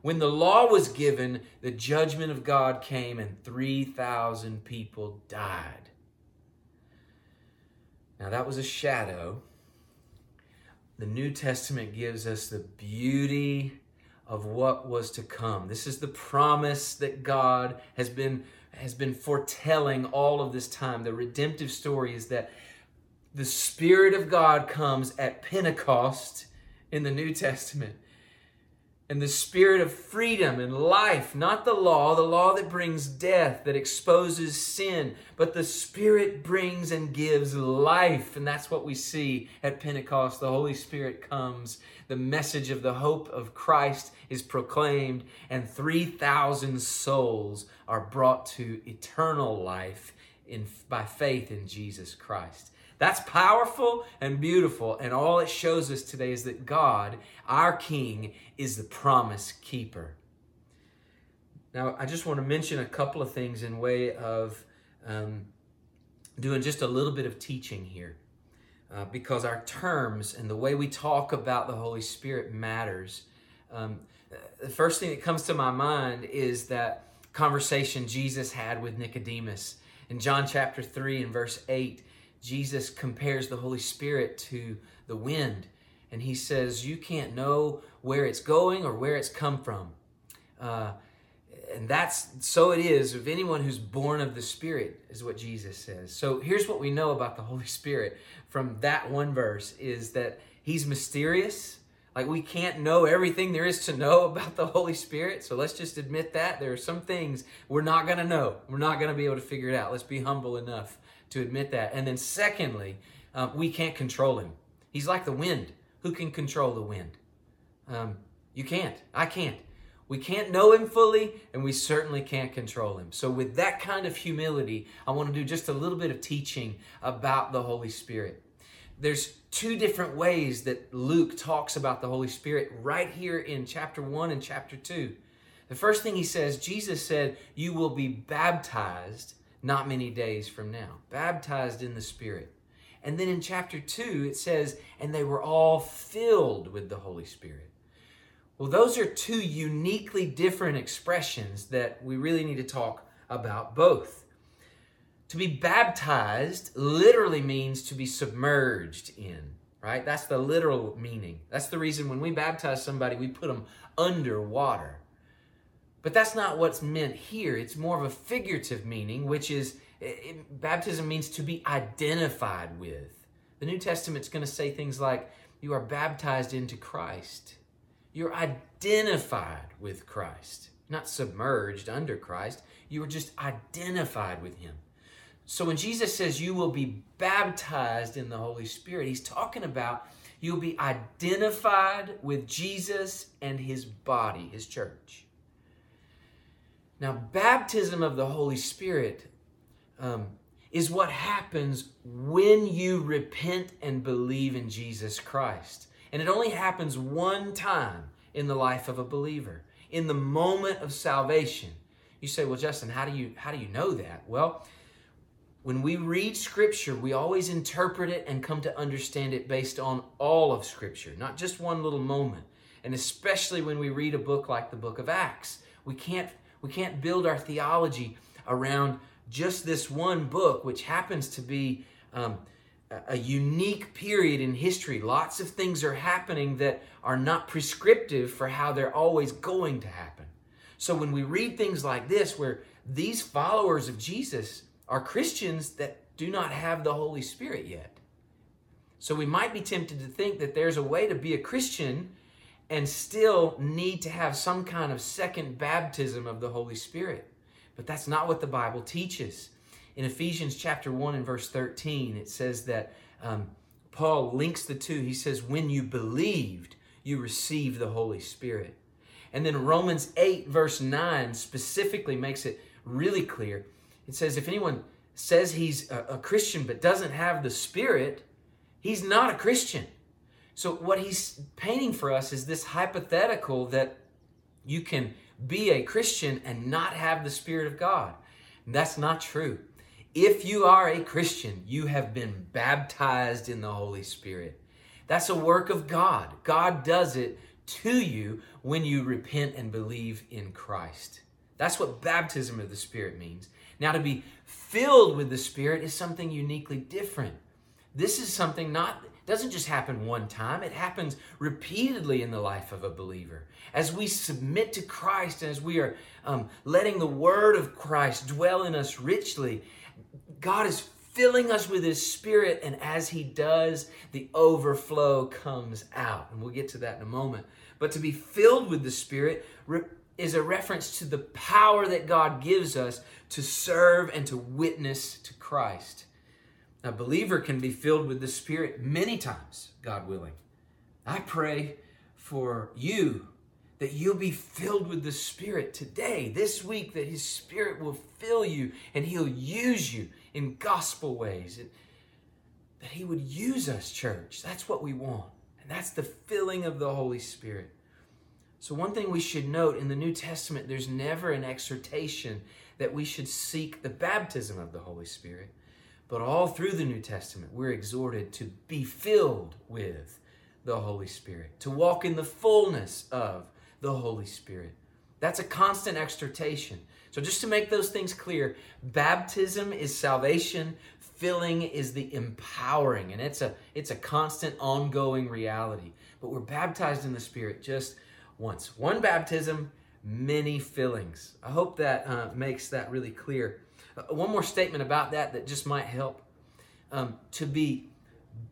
When 0.00 0.18
the 0.18 0.30
law 0.30 0.66
was 0.66 0.88
given, 0.88 1.42
the 1.60 1.70
judgment 1.70 2.32
of 2.32 2.42
God 2.42 2.80
came 2.80 3.18
and 3.18 3.42
3,000 3.44 4.64
people 4.64 5.20
died. 5.28 5.90
Now, 8.18 8.30
that 8.30 8.46
was 8.46 8.56
a 8.56 8.62
shadow. 8.62 9.42
The 10.98 11.04
New 11.04 11.32
Testament 11.32 11.94
gives 11.94 12.26
us 12.26 12.48
the 12.48 12.60
beauty 12.78 13.80
of 14.26 14.46
what 14.46 14.88
was 14.88 15.10
to 15.10 15.22
come. 15.22 15.68
This 15.68 15.86
is 15.86 15.98
the 15.98 16.08
promise 16.08 16.94
that 16.94 17.22
God 17.22 17.78
has 17.98 18.08
been 18.08 18.44
has 18.74 18.94
been 18.94 19.12
foretelling 19.14 20.06
all 20.06 20.40
of 20.40 20.52
this 20.52 20.66
time. 20.66 21.04
The 21.04 21.12
redemptive 21.12 21.70
story 21.70 22.14
is 22.14 22.28
that 22.28 22.50
the 23.34 23.44
Spirit 23.44 24.14
of 24.14 24.28
God 24.28 24.68
comes 24.68 25.14
at 25.18 25.42
Pentecost 25.42 26.46
in 26.90 27.02
the 27.02 27.10
New 27.10 27.32
Testament 27.32 27.96
and 29.12 29.20
the 29.20 29.28
spirit 29.28 29.82
of 29.82 29.92
freedom 29.92 30.58
and 30.58 30.74
life, 30.74 31.34
not 31.34 31.66
the 31.66 31.74
law, 31.74 32.14
the 32.14 32.22
law 32.22 32.54
that 32.54 32.70
brings 32.70 33.06
death, 33.06 33.62
that 33.64 33.76
exposes 33.76 34.58
sin, 34.58 35.14
but 35.36 35.52
the 35.52 35.64
spirit 35.64 36.42
brings 36.42 36.90
and 36.90 37.12
gives 37.12 37.54
life. 37.54 38.38
And 38.38 38.46
that's 38.46 38.70
what 38.70 38.86
we 38.86 38.94
see 38.94 39.50
at 39.62 39.80
Pentecost. 39.80 40.40
The 40.40 40.48
Holy 40.48 40.72
Spirit 40.72 41.28
comes, 41.28 41.76
the 42.08 42.16
message 42.16 42.70
of 42.70 42.80
the 42.80 42.94
hope 42.94 43.28
of 43.28 43.52
Christ 43.52 44.12
is 44.30 44.40
proclaimed, 44.40 45.24
and 45.50 45.68
3,000 45.68 46.80
souls 46.80 47.66
are 47.86 48.00
brought 48.00 48.46
to 48.46 48.80
eternal 48.86 49.62
life 49.62 50.14
in, 50.48 50.64
by 50.88 51.04
faith 51.04 51.50
in 51.50 51.66
Jesus 51.68 52.14
Christ. 52.14 52.70
That's 53.02 53.18
powerful 53.28 54.04
and 54.20 54.40
beautiful. 54.40 54.96
And 54.96 55.12
all 55.12 55.40
it 55.40 55.48
shows 55.48 55.90
us 55.90 56.02
today 56.02 56.30
is 56.30 56.44
that 56.44 56.64
God, 56.64 57.18
our 57.48 57.72
King, 57.76 58.32
is 58.56 58.76
the 58.76 58.84
promise 58.84 59.54
keeper. 59.60 60.14
Now, 61.74 61.96
I 61.98 62.06
just 62.06 62.26
want 62.26 62.38
to 62.38 62.46
mention 62.46 62.78
a 62.78 62.84
couple 62.84 63.20
of 63.20 63.32
things 63.32 63.64
in 63.64 63.80
way 63.80 64.14
of 64.14 64.64
um, 65.04 65.46
doing 66.38 66.62
just 66.62 66.80
a 66.80 66.86
little 66.86 67.10
bit 67.10 67.26
of 67.26 67.40
teaching 67.40 67.84
here. 67.84 68.18
Uh, 68.94 69.06
because 69.06 69.44
our 69.44 69.64
terms 69.66 70.36
and 70.36 70.48
the 70.48 70.54
way 70.54 70.76
we 70.76 70.86
talk 70.86 71.32
about 71.32 71.66
the 71.66 71.74
Holy 71.74 72.02
Spirit 72.02 72.54
matters. 72.54 73.22
Um, 73.72 73.98
the 74.60 74.68
first 74.68 75.00
thing 75.00 75.10
that 75.10 75.24
comes 75.24 75.42
to 75.46 75.54
my 75.54 75.72
mind 75.72 76.22
is 76.26 76.68
that 76.68 77.08
conversation 77.32 78.06
Jesus 78.06 78.52
had 78.52 78.80
with 78.80 78.96
Nicodemus. 78.96 79.78
In 80.08 80.20
John 80.20 80.46
chapter 80.46 80.84
3 80.84 81.24
and 81.24 81.32
verse 81.32 81.64
8, 81.68 82.04
Jesus 82.42 82.90
compares 82.90 83.48
the 83.48 83.56
Holy 83.56 83.78
Spirit 83.78 84.36
to 84.36 84.76
the 85.06 85.16
wind. 85.16 85.68
And 86.10 86.22
he 86.22 86.34
says, 86.34 86.86
You 86.86 86.96
can't 86.96 87.34
know 87.34 87.82
where 88.02 88.26
it's 88.26 88.40
going 88.40 88.84
or 88.84 88.92
where 88.94 89.16
it's 89.16 89.28
come 89.28 89.62
from. 89.62 89.90
Uh, 90.60 90.92
and 91.74 91.88
that's 91.88 92.28
so 92.40 92.72
it 92.72 92.80
is 92.80 93.14
of 93.14 93.28
anyone 93.28 93.62
who's 93.62 93.78
born 93.78 94.20
of 94.20 94.34
the 94.34 94.42
Spirit, 94.42 95.00
is 95.08 95.24
what 95.24 95.38
Jesus 95.38 95.78
says. 95.78 96.12
So 96.12 96.40
here's 96.40 96.68
what 96.68 96.80
we 96.80 96.90
know 96.90 97.12
about 97.12 97.36
the 97.36 97.42
Holy 97.42 97.64
Spirit 97.64 98.18
from 98.48 98.76
that 98.80 99.10
one 99.10 99.32
verse 99.32 99.74
is 99.78 100.10
that 100.10 100.40
he's 100.62 100.86
mysterious. 100.86 101.78
Like 102.14 102.26
we 102.26 102.42
can't 102.42 102.80
know 102.80 103.06
everything 103.06 103.52
there 103.52 103.64
is 103.64 103.86
to 103.86 103.96
know 103.96 104.24
about 104.32 104.56
the 104.56 104.66
Holy 104.66 104.94
Spirit. 104.94 105.44
So 105.44 105.56
let's 105.56 105.72
just 105.72 105.96
admit 105.96 106.34
that. 106.34 106.60
There 106.60 106.72
are 106.72 106.76
some 106.76 107.00
things 107.00 107.44
we're 107.68 107.82
not 107.82 108.06
going 108.06 108.18
to 108.18 108.24
know. 108.24 108.56
We're 108.68 108.78
not 108.78 108.98
going 108.98 109.10
to 109.10 109.16
be 109.16 109.24
able 109.24 109.36
to 109.36 109.40
figure 109.40 109.68
it 109.68 109.76
out. 109.76 109.92
Let's 109.92 110.02
be 110.02 110.20
humble 110.20 110.56
enough 110.56 110.98
to 111.32 111.42
admit 111.42 111.70
that. 111.72 111.92
And 111.94 112.06
then, 112.06 112.16
secondly, 112.16 112.96
um, 113.34 113.56
we 113.56 113.70
can't 113.70 113.94
control 113.94 114.38
him. 114.38 114.52
He's 114.90 115.06
like 115.06 115.24
the 115.24 115.32
wind. 115.32 115.72
Who 116.02 116.12
can 116.12 116.30
control 116.30 116.72
the 116.72 116.82
wind? 116.82 117.16
Um, 117.88 118.16
you 118.54 118.64
can't. 118.64 118.96
I 119.14 119.26
can't. 119.26 119.56
We 120.08 120.18
can't 120.18 120.50
know 120.50 120.72
him 120.72 120.86
fully, 120.86 121.40
and 121.54 121.64
we 121.64 121.72
certainly 121.72 122.20
can't 122.20 122.52
control 122.52 122.98
him. 122.98 123.12
So, 123.12 123.30
with 123.30 123.56
that 123.56 123.80
kind 123.80 124.04
of 124.04 124.16
humility, 124.16 124.86
I 125.06 125.12
want 125.12 125.28
to 125.28 125.34
do 125.34 125.44
just 125.44 125.68
a 125.68 125.72
little 125.72 125.96
bit 125.96 126.10
of 126.10 126.20
teaching 126.20 126.76
about 127.02 127.52
the 127.52 127.62
Holy 127.62 127.88
Spirit. 127.88 128.42
There's 129.00 129.32
two 129.50 129.76
different 129.76 130.14
ways 130.14 130.62
that 130.62 130.92
Luke 130.92 131.36
talks 131.36 131.76
about 131.76 132.02
the 132.02 132.08
Holy 132.08 132.28
Spirit 132.28 132.72
right 132.82 133.10
here 133.10 133.38
in 133.38 133.64
chapter 133.64 134.02
1 134.02 134.30
and 134.30 134.42
chapter 134.42 134.76
2. 134.76 135.14
The 135.68 135.74
first 135.74 136.02
thing 136.02 136.14
he 136.14 136.24
says, 136.24 136.58
Jesus 136.58 137.04
said, 137.04 137.38
You 137.54 137.72
will 137.72 137.90
be 137.90 138.08
baptized 138.08 139.34
not 139.62 139.88
many 139.88 140.10
days 140.10 140.48
from 140.48 140.70
now, 140.70 140.98
baptized 141.10 141.82
in 141.82 141.94
the 141.94 142.00
Spirit. 142.00 142.54
And 143.02 143.18
then 143.18 143.28
in 143.28 143.40
chapter 143.40 143.80
2, 143.80 144.26
it 144.28 144.36
says, 144.36 144.78
And 145.00 145.14
they 145.14 145.24
were 145.24 145.42
all 145.42 145.80
filled 145.80 146.72
with 146.72 146.88
the 146.88 146.96
Holy 146.96 147.24
Spirit. 147.24 147.70
Well, 148.58 148.70
those 148.70 148.96
are 148.98 149.06
two 149.06 149.40
uniquely 149.40 150.26
different 150.26 150.76
expressions 150.76 151.66
that 151.66 152.02
we 152.04 152.16
really 152.16 152.44
need 152.44 152.58
to 152.58 152.64
talk 152.64 153.08
about 153.28 153.74
both. 153.74 154.24
To 155.28 155.36
be 155.36 155.46
baptized 155.46 156.76
literally 156.76 157.40
means 157.40 157.82
to 157.84 157.94
be 157.94 158.06
submerged 158.06 159.18
in, 159.18 159.54
right? 159.80 160.04
That's 160.04 160.26
the 160.26 160.38
literal 160.38 160.96
meaning. 161.00 161.40
That's 161.50 161.68
the 161.68 161.78
reason 161.78 162.08
when 162.08 162.20
we 162.20 162.30
baptize 162.30 162.84
somebody, 162.84 163.16
we 163.16 163.28
put 163.28 163.48
them 163.48 163.64
underwater. 163.96 164.98
But 166.02 166.12
that's 166.12 166.34
not 166.34 166.58
what's 166.58 166.82
meant 166.82 167.14
here. 167.14 167.56
It's 167.56 167.76
more 167.76 167.96
of 167.96 168.04
a 168.04 168.10
figurative 168.10 168.84
meaning, 168.84 169.24
which 169.24 169.50
is 169.50 169.76
it, 170.00 170.60
baptism 170.60 171.06
means 171.06 171.28
to 171.30 171.42
be 171.42 171.62
identified 171.66 172.78
with. 172.78 173.26
The 173.60 173.66
New 173.66 173.78
Testament's 173.78 174.28
going 174.28 174.44
to 174.44 174.50
say 174.50 174.72
things 174.72 175.00
like, 175.00 175.30
You 175.60 175.72
are 175.74 175.80
baptized 175.80 176.54
into 176.54 176.76
Christ. 176.76 177.54
You're 178.12 178.34
identified 178.34 179.68
with 179.80 180.04
Christ, 180.04 180.70
not 180.88 181.08
submerged 181.08 181.88
under 181.88 182.16
Christ. 182.16 182.62
You 182.88 183.04
are 183.04 183.08
just 183.08 183.30
identified 183.38 184.42
with 184.42 184.58
Him. 184.58 184.74
So 185.46 185.64
when 185.64 185.76
Jesus 185.76 186.14
says 186.14 186.40
you 186.40 186.52
will 186.52 186.70
be 186.70 187.02
baptized 187.18 188.16
in 188.16 188.28
the 188.28 188.36
Holy 188.36 188.66
Spirit, 188.66 189.06
He's 189.06 189.20
talking 189.20 189.62
about 189.62 190.08
you'll 190.40 190.58
be 190.58 190.78
identified 190.80 192.18
with 192.22 192.48
Jesus 192.48 193.26
and 193.40 193.60
His 193.60 193.84
body, 193.84 194.48
His 194.52 194.66
church. 194.66 195.26
Now, 197.02 197.14
baptism 197.32 198.00
of 198.00 198.14
the 198.14 198.26
Holy 198.26 198.56
Spirit 198.56 199.26
um, 199.98 200.28
is 200.70 200.88
what 200.88 201.10
happens 201.10 201.88
when 202.04 202.64
you 202.68 203.00
repent 203.00 203.72
and 203.82 204.04
believe 204.04 204.54
in 204.54 204.70
Jesus 204.70 205.18
Christ. 205.18 205.88
And 206.12 206.22
it 206.22 206.28
only 206.28 206.50
happens 206.50 206.96
one 206.96 207.54
time 207.54 208.04
in 208.34 208.46
the 208.46 208.54
life 208.54 208.86
of 208.86 209.00
a 209.00 209.04
believer, 209.04 209.64
in 209.90 210.06
the 210.06 210.14
moment 210.14 210.78
of 210.78 210.92
salvation. 210.92 211.70
You 212.20 212.28
say, 212.28 212.44
"Well, 212.44 212.56
Justin, 212.56 212.88
how 212.90 213.04
do 213.04 213.10
you 213.10 213.32
how 213.34 213.50
do 213.50 213.58
you 213.58 213.66
know 213.66 213.90
that?" 213.94 214.22
Well, 214.28 214.64
when 215.64 215.82
we 215.82 215.96
read 215.96 216.36
scripture, 216.36 216.94
we 216.94 217.12
always 217.12 217.48
interpret 217.48 218.10
it 218.10 218.24
and 218.28 218.44
come 218.44 218.60
to 218.60 218.78
understand 218.78 219.34
it 219.34 219.48
based 219.48 219.80
on 219.80 220.04
all 220.18 220.52
of 220.52 220.64
scripture, 220.64 221.14
not 221.18 221.36
just 221.36 221.58
one 221.58 221.82
little 221.82 221.98
moment. 221.98 222.44
And 222.84 222.94
especially 222.94 223.60
when 223.60 223.80
we 223.80 223.90
read 223.90 224.14
a 224.14 224.18
book 224.18 224.48
like 224.48 224.70
the 224.70 224.76
book 224.76 225.00
of 225.00 225.08
Acts, 225.08 225.64
we 225.84 225.94
can't 225.94 226.30
we 226.62 226.70
can't 226.70 227.00
build 227.00 227.26
our 227.26 227.38
theology 227.38 228.16
around 228.48 228.98
just 229.28 229.66
this 229.66 229.90
one 229.90 230.24
book, 230.24 230.64
which 230.64 230.82
happens 230.82 231.28
to 231.28 231.42
be 231.42 231.84
um, 232.14 232.38
a 233.08 233.16
unique 233.16 233.92
period 233.94 234.40
in 234.40 234.54
history. 234.54 235.00
Lots 235.00 235.40
of 235.40 235.50
things 235.50 235.82
are 235.82 235.94
happening 235.94 236.56
that 236.58 236.82
are 237.02 237.16
not 237.16 237.48
prescriptive 237.48 238.30
for 238.30 238.48
how 238.48 238.72
they're 238.72 238.94
always 238.94 239.32
going 239.32 239.80
to 239.80 239.88
happen. 239.88 240.26
So 240.78 240.94
when 240.94 241.12
we 241.12 241.22
read 241.22 241.56
things 241.56 241.84
like 241.84 242.08
this, 242.08 242.38
where 242.38 242.62
these 242.86 243.22
followers 243.22 243.88
of 243.88 243.98
Jesus 243.98 244.62
are 244.88 245.00
Christians 245.00 245.70
that 245.70 245.98
do 246.16 246.30
not 246.30 246.52
have 246.52 246.84
the 246.84 246.92
Holy 246.92 247.22
Spirit 247.22 247.66
yet. 247.66 247.96
So 248.98 249.14
we 249.14 249.26
might 249.26 249.52
be 249.52 249.60
tempted 249.60 249.98
to 250.00 250.06
think 250.06 250.38
that 250.38 250.54
there's 250.54 250.76
a 250.76 250.82
way 250.82 251.06
to 251.06 251.14
be 251.14 251.34
a 251.34 251.38
Christian 251.38 252.10
and 252.72 252.88
still 252.88 253.54
need 253.58 254.00
to 254.00 254.08
have 254.08 254.34
some 254.34 254.64
kind 254.64 254.90
of 254.90 254.98
second 254.98 255.58
baptism 255.58 256.26
of 256.26 256.40
the 256.40 256.48
Holy 256.48 256.74
Spirit. 256.74 257.30
But 257.76 257.86
that's 257.86 258.08
not 258.08 258.26
what 258.26 258.40
the 258.40 258.46
Bible 258.46 258.80
teaches. 258.80 259.50
In 259.94 260.06
Ephesians 260.06 260.56
chapter 260.56 260.90
1 260.90 261.14
and 261.14 261.26
verse 261.26 261.50
13, 261.50 262.16
it 262.16 262.30
says 262.30 262.64
that 262.64 262.94
um, 263.22 263.50
Paul 263.90 264.32
links 264.32 264.64
the 264.64 264.74
two. 264.74 265.02
He 265.02 265.12
says, 265.12 265.42
When 265.42 265.68
you 265.68 265.82
believed, 265.82 266.76
you 267.02 267.18
received 267.18 267.78
the 267.78 267.90
Holy 267.90 268.20
Spirit. 268.20 268.74
And 269.34 269.44
then 269.44 269.66
Romans 269.66 270.10
8, 270.16 270.48
verse 270.48 270.80
9, 270.80 271.34
specifically 271.34 272.16
makes 272.16 272.46
it 272.46 272.58
really 272.86 273.22
clear. 273.22 273.66
It 274.08 274.14
says, 274.14 274.38
If 274.38 274.48
anyone 274.48 274.82
says 275.14 275.52
he's 275.52 275.90
a, 275.90 276.06
a 276.08 276.16
Christian 276.16 276.62
but 276.62 276.80
doesn't 276.80 277.12
have 277.12 277.42
the 277.42 277.50
Spirit, 277.50 278.22
he's 278.80 279.04
not 279.04 279.28
a 279.28 279.36
Christian. 279.36 279.88
So, 280.54 280.74
what 280.74 280.98
he's 280.98 281.40
painting 281.56 281.92
for 281.92 282.12
us 282.12 282.32
is 282.32 282.46
this 282.46 282.64
hypothetical 282.64 283.66
that 283.66 283.98
you 284.64 284.82
can 284.82 285.14
be 285.46 285.70
a 285.70 285.82
Christian 285.82 286.40
and 286.44 286.66
not 286.66 286.92
have 286.92 287.24
the 287.24 287.30
Spirit 287.30 287.66
of 287.66 287.78
God. 287.78 288.14
That's 288.66 288.98
not 288.98 289.20
true. 289.20 289.58
If 290.14 290.44
you 290.44 290.64
are 290.64 290.88
a 290.88 291.00
Christian, 291.00 291.64
you 291.66 291.86
have 291.86 292.12
been 292.12 292.46
baptized 292.52 293.48
in 293.48 293.60
the 293.60 293.72
Holy 293.72 294.02
Spirit. 294.02 294.60
That's 295.06 295.30
a 295.30 295.34
work 295.34 295.70
of 295.70 295.88
God. 295.88 296.34
God 296.44 296.84
does 296.84 297.16
it 297.16 297.38
to 297.66 297.98
you 297.98 298.42
when 298.60 298.84
you 298.84 299.02
repent 299.02 299.54
and 299.56 299.72
believe 299.72 300.22
in 300.30 300.52
Christ. 300.52 301.22
That's 301.56 301.80
what 301.80 302.02
baptism 302.02 302.60
of 302.60 302.70
the 302.70 302.76
Spirit 302.76 303.18
means. 303.18 303.48
Now, 303.80 303.92
to 303.92 304.00
be 304.00 304.22
filled 304.44 305.16
with 305.16 305.30
the 305.30 305.38
Spirit 305.38 305.82
is 305.82 305.94
something 305.94 306.30
uniquely 306.30 306.76
different. 306.76 307.34
This 307.94 308.20
is 308.20 308.32
something 308.32 308.72
not 308.72 309.02
doesn't 309.26 309.50
just 309.50 309.68
happen 309.68 310.06
one 310.06 310.28
time, 310.28 310.62
it 310.62 310.72
happens 310.72 311.16
repeatedly 311.38 312.22
in 312.22 312.30
the 312.30 312.40
life 312.40 312.72
of 312.72 312.84
a 312.84 312.90
believer. 312.90 313.44
As 313.72 313.92
we 313.92 314.06
submit 314.06 314.72
to 314.74 314.82
Christ 314.82 315.42
and 315.42 315.50
as 315.50 315.60
we 315.60 315.78
are 315.78 315.96
um, 316.24 316.48
letting 316.64 316.98
the 316.98 317.06
Word 317.06 317.56
of 317.56 317.76
Christ 317.76 318.26
dwell 318.26 318.64
in 318.64 318.74
us 318.74 318.98
richly, 318.98 319.62
God 320.40 320.66
is 320.66 320.88
filling 321.12 321.50
us 321.50 321.68
with 321.68 321.84
His 321.84 322.04
Spirit, 322.04 322.60
and 322.64 322.80
as 322.82 323.08
He 323.08 323.22
does, 323.22 323.90
the 324.12 324.28
overflow 324.34 325.26
comes 325.26 325.84
out. 325.94 326.28
And 326.32 326.40
we'll 326.40 326.50
get 326.50 326.68
to 326.70 326.78
that 326.78 326.96
in 326.96 327.02
a 327.02 327.06
moment. 327.06 327.46
But 327.78 327.92
to 327.92 327.98
be 327.98 328.12
filled 328.12 328.70
with 328.70 328.82
the 328.82 328.90
Spirit 328.90 329.46
is 330.18 330.34
a 330.34 330.42
reference 330.42 330.98
to 330.98 331.04
the 331.04 331.18
power 331.18 331.86
that 331.86 332.06
God 332.06 332.42
gives 332.42 332.76
us 332.76 333.02
to 333.30 333.42
serve 333.42 334.10
and 334.12 334.26
to 334.26 334.36
witness 334.36 335.18
to 335.18 335.34
Christ. 335.34 336.06
A 336.84 336.90
believer 336.90 337.38
can 337.38 337.60
be 337.60 337.70
filled 337.70 338.08
with 338.08 338.20
the 338.20 338.28
Spirit 338.28 338.80
many 338.80 339.16
times, 339.16 339.70
God 339.82 340.08
willing. 340.08 340.32
I 341.06 341.20
pray 341.20 341.76
for 342.16 342.70
you 342.74 343.28
that 343.78 343.92
you'll 343.92 344.16
be 344.16 344.30
filled 344.30 344.88
with 344.88 345.02
the 345.02 345.12
Spirit 345.12 345.74
today, 345.74 346.32
this 346.34 346.64
week, 346.64 346.94
that 346.94 347.06
His 347.06 347.24
Spirit 347.24 347.80
will 347.80 347.98
fill 348.18 348.44
you 348.44 348.72
and 348.94 349.04
He'll 349.04 349.28
use 349.28 349.94
you 349.94 350.08
in 350.34 350.56
gospel 350.56 351.16
ways. 351.16 351.60
that 352.80 352.90
He 352.90 353.04
would 353.04 353.20
use 353.20 353.68
us, 353.68 353.90
church. 353.90 354.42
That's 354.42 354.68
what 354.68 354.82
we 354.82 354.92
want. 354.92 355.26
And 355.60 355.70
that's 355.70 355.90
the 355.90 356.02
filling 356.02 356.64
of 356.64 356.78
the 356.78 356.94
Holy 356.94 357.18
Spirit. 357.20 357.70
So, 358.58 358.76
one 358.76 358.92
thing 358.92 359.10
we 359.10 359.18
should 359.18 359.48
note 359.48 359.76
in 359.76 359.88
the 359.88 359.96
New 359.96 360.12
Testament, 360.12 360.68
there's 360.68 360.88
never 360.88 361.32
an 361.32 361.42
exhortation 361.42 362.42
that 362.78 362.94
we 362.94 363.04
should 363.04 363.26
seek 363.26 363.82
the 363.82 363.88
baptism 363.88 364.58
of 364.58 364.72
the 364.72 364.78
Holy 364.78 365.06
Spirit. 365.06 365.52
But 366.12 366.20
all 366.20 366.46
through 366.46 366.72
the 366.72 366.84
New 366.84 367.00
Testament, 367.00 367.54
we're 367.54 367.72
exhorted 367.72 368.34
to 368.34 368.52
be 368.68 368.84
filled 368.84 369.54
with 369.66 370.20
the 370.66 370.78
Holy 370.78 371.06
Spirit, 371.06 371.58
to 371.60 371.70
walk 371.70 372.04
in 372.04 372.16
the 372.16 372.22
fullness 372.22 373.06
of 373.10 373.46
the 373.80 373.94
Holy 373.94 374.26
Spirit. 374.26 374.74
That's 375.20 375.38
a 375.38 375.44
constant 375.44 375.96
exhortation. 375.96 376.80
So, 377.12 377.22
just 377.22 377.40
to 377.40 377.46
make 377.46 377.70
those 377.70 377.88
things 377.88 378.12
clear, 378.12 378.56
baptism 378.82 379.72
is 379.72 379.96
salvation, 379.96 380.76
filling 380.98 381.62
is 381.62 381.94
the 381.94 382.12
empowering, 382.14 383.10
and 383.12 383.22
it's 383.22 383.40
a 383.40 383.54
it's 383.74 383.90
a 383.90 383.96
constant, 383.96 384.54
ongoing 384.60 385.30
reality. 385.30 385.92
But 386.20 386.28
we're 386.28 386.40
baptized 386.40 387.06
in 387.06 387.14
the 387.14 387.20
Spirit 387.20 387.62
just 387.62 387.94
once. 388.36 388.76
One 388.76 389.00
baptism, 389.00 389.72
many 390.04 390.58
fillings. 390.58 391.36
I 391.42 391.50
hope 391.50 391.78
that 391.78 392.06
uh, 392.06 392.28
makes 392.34 392.68
that 392.68 392.90
really 392.90 393.12
clear. 393.12 393.60
Uh, 393.96 394.14
one 394.14 394.30
more 394.30 394.42
statement 394.42 394.82
about 394.82 395.12
that 395.12 395.32
that 395.32 395.46
just 395.46 395.66
might 395.66 395.86
help. 395.86 396.22
Um, 396.90 397.18
to 397.32 397.46
be 397.46 397.90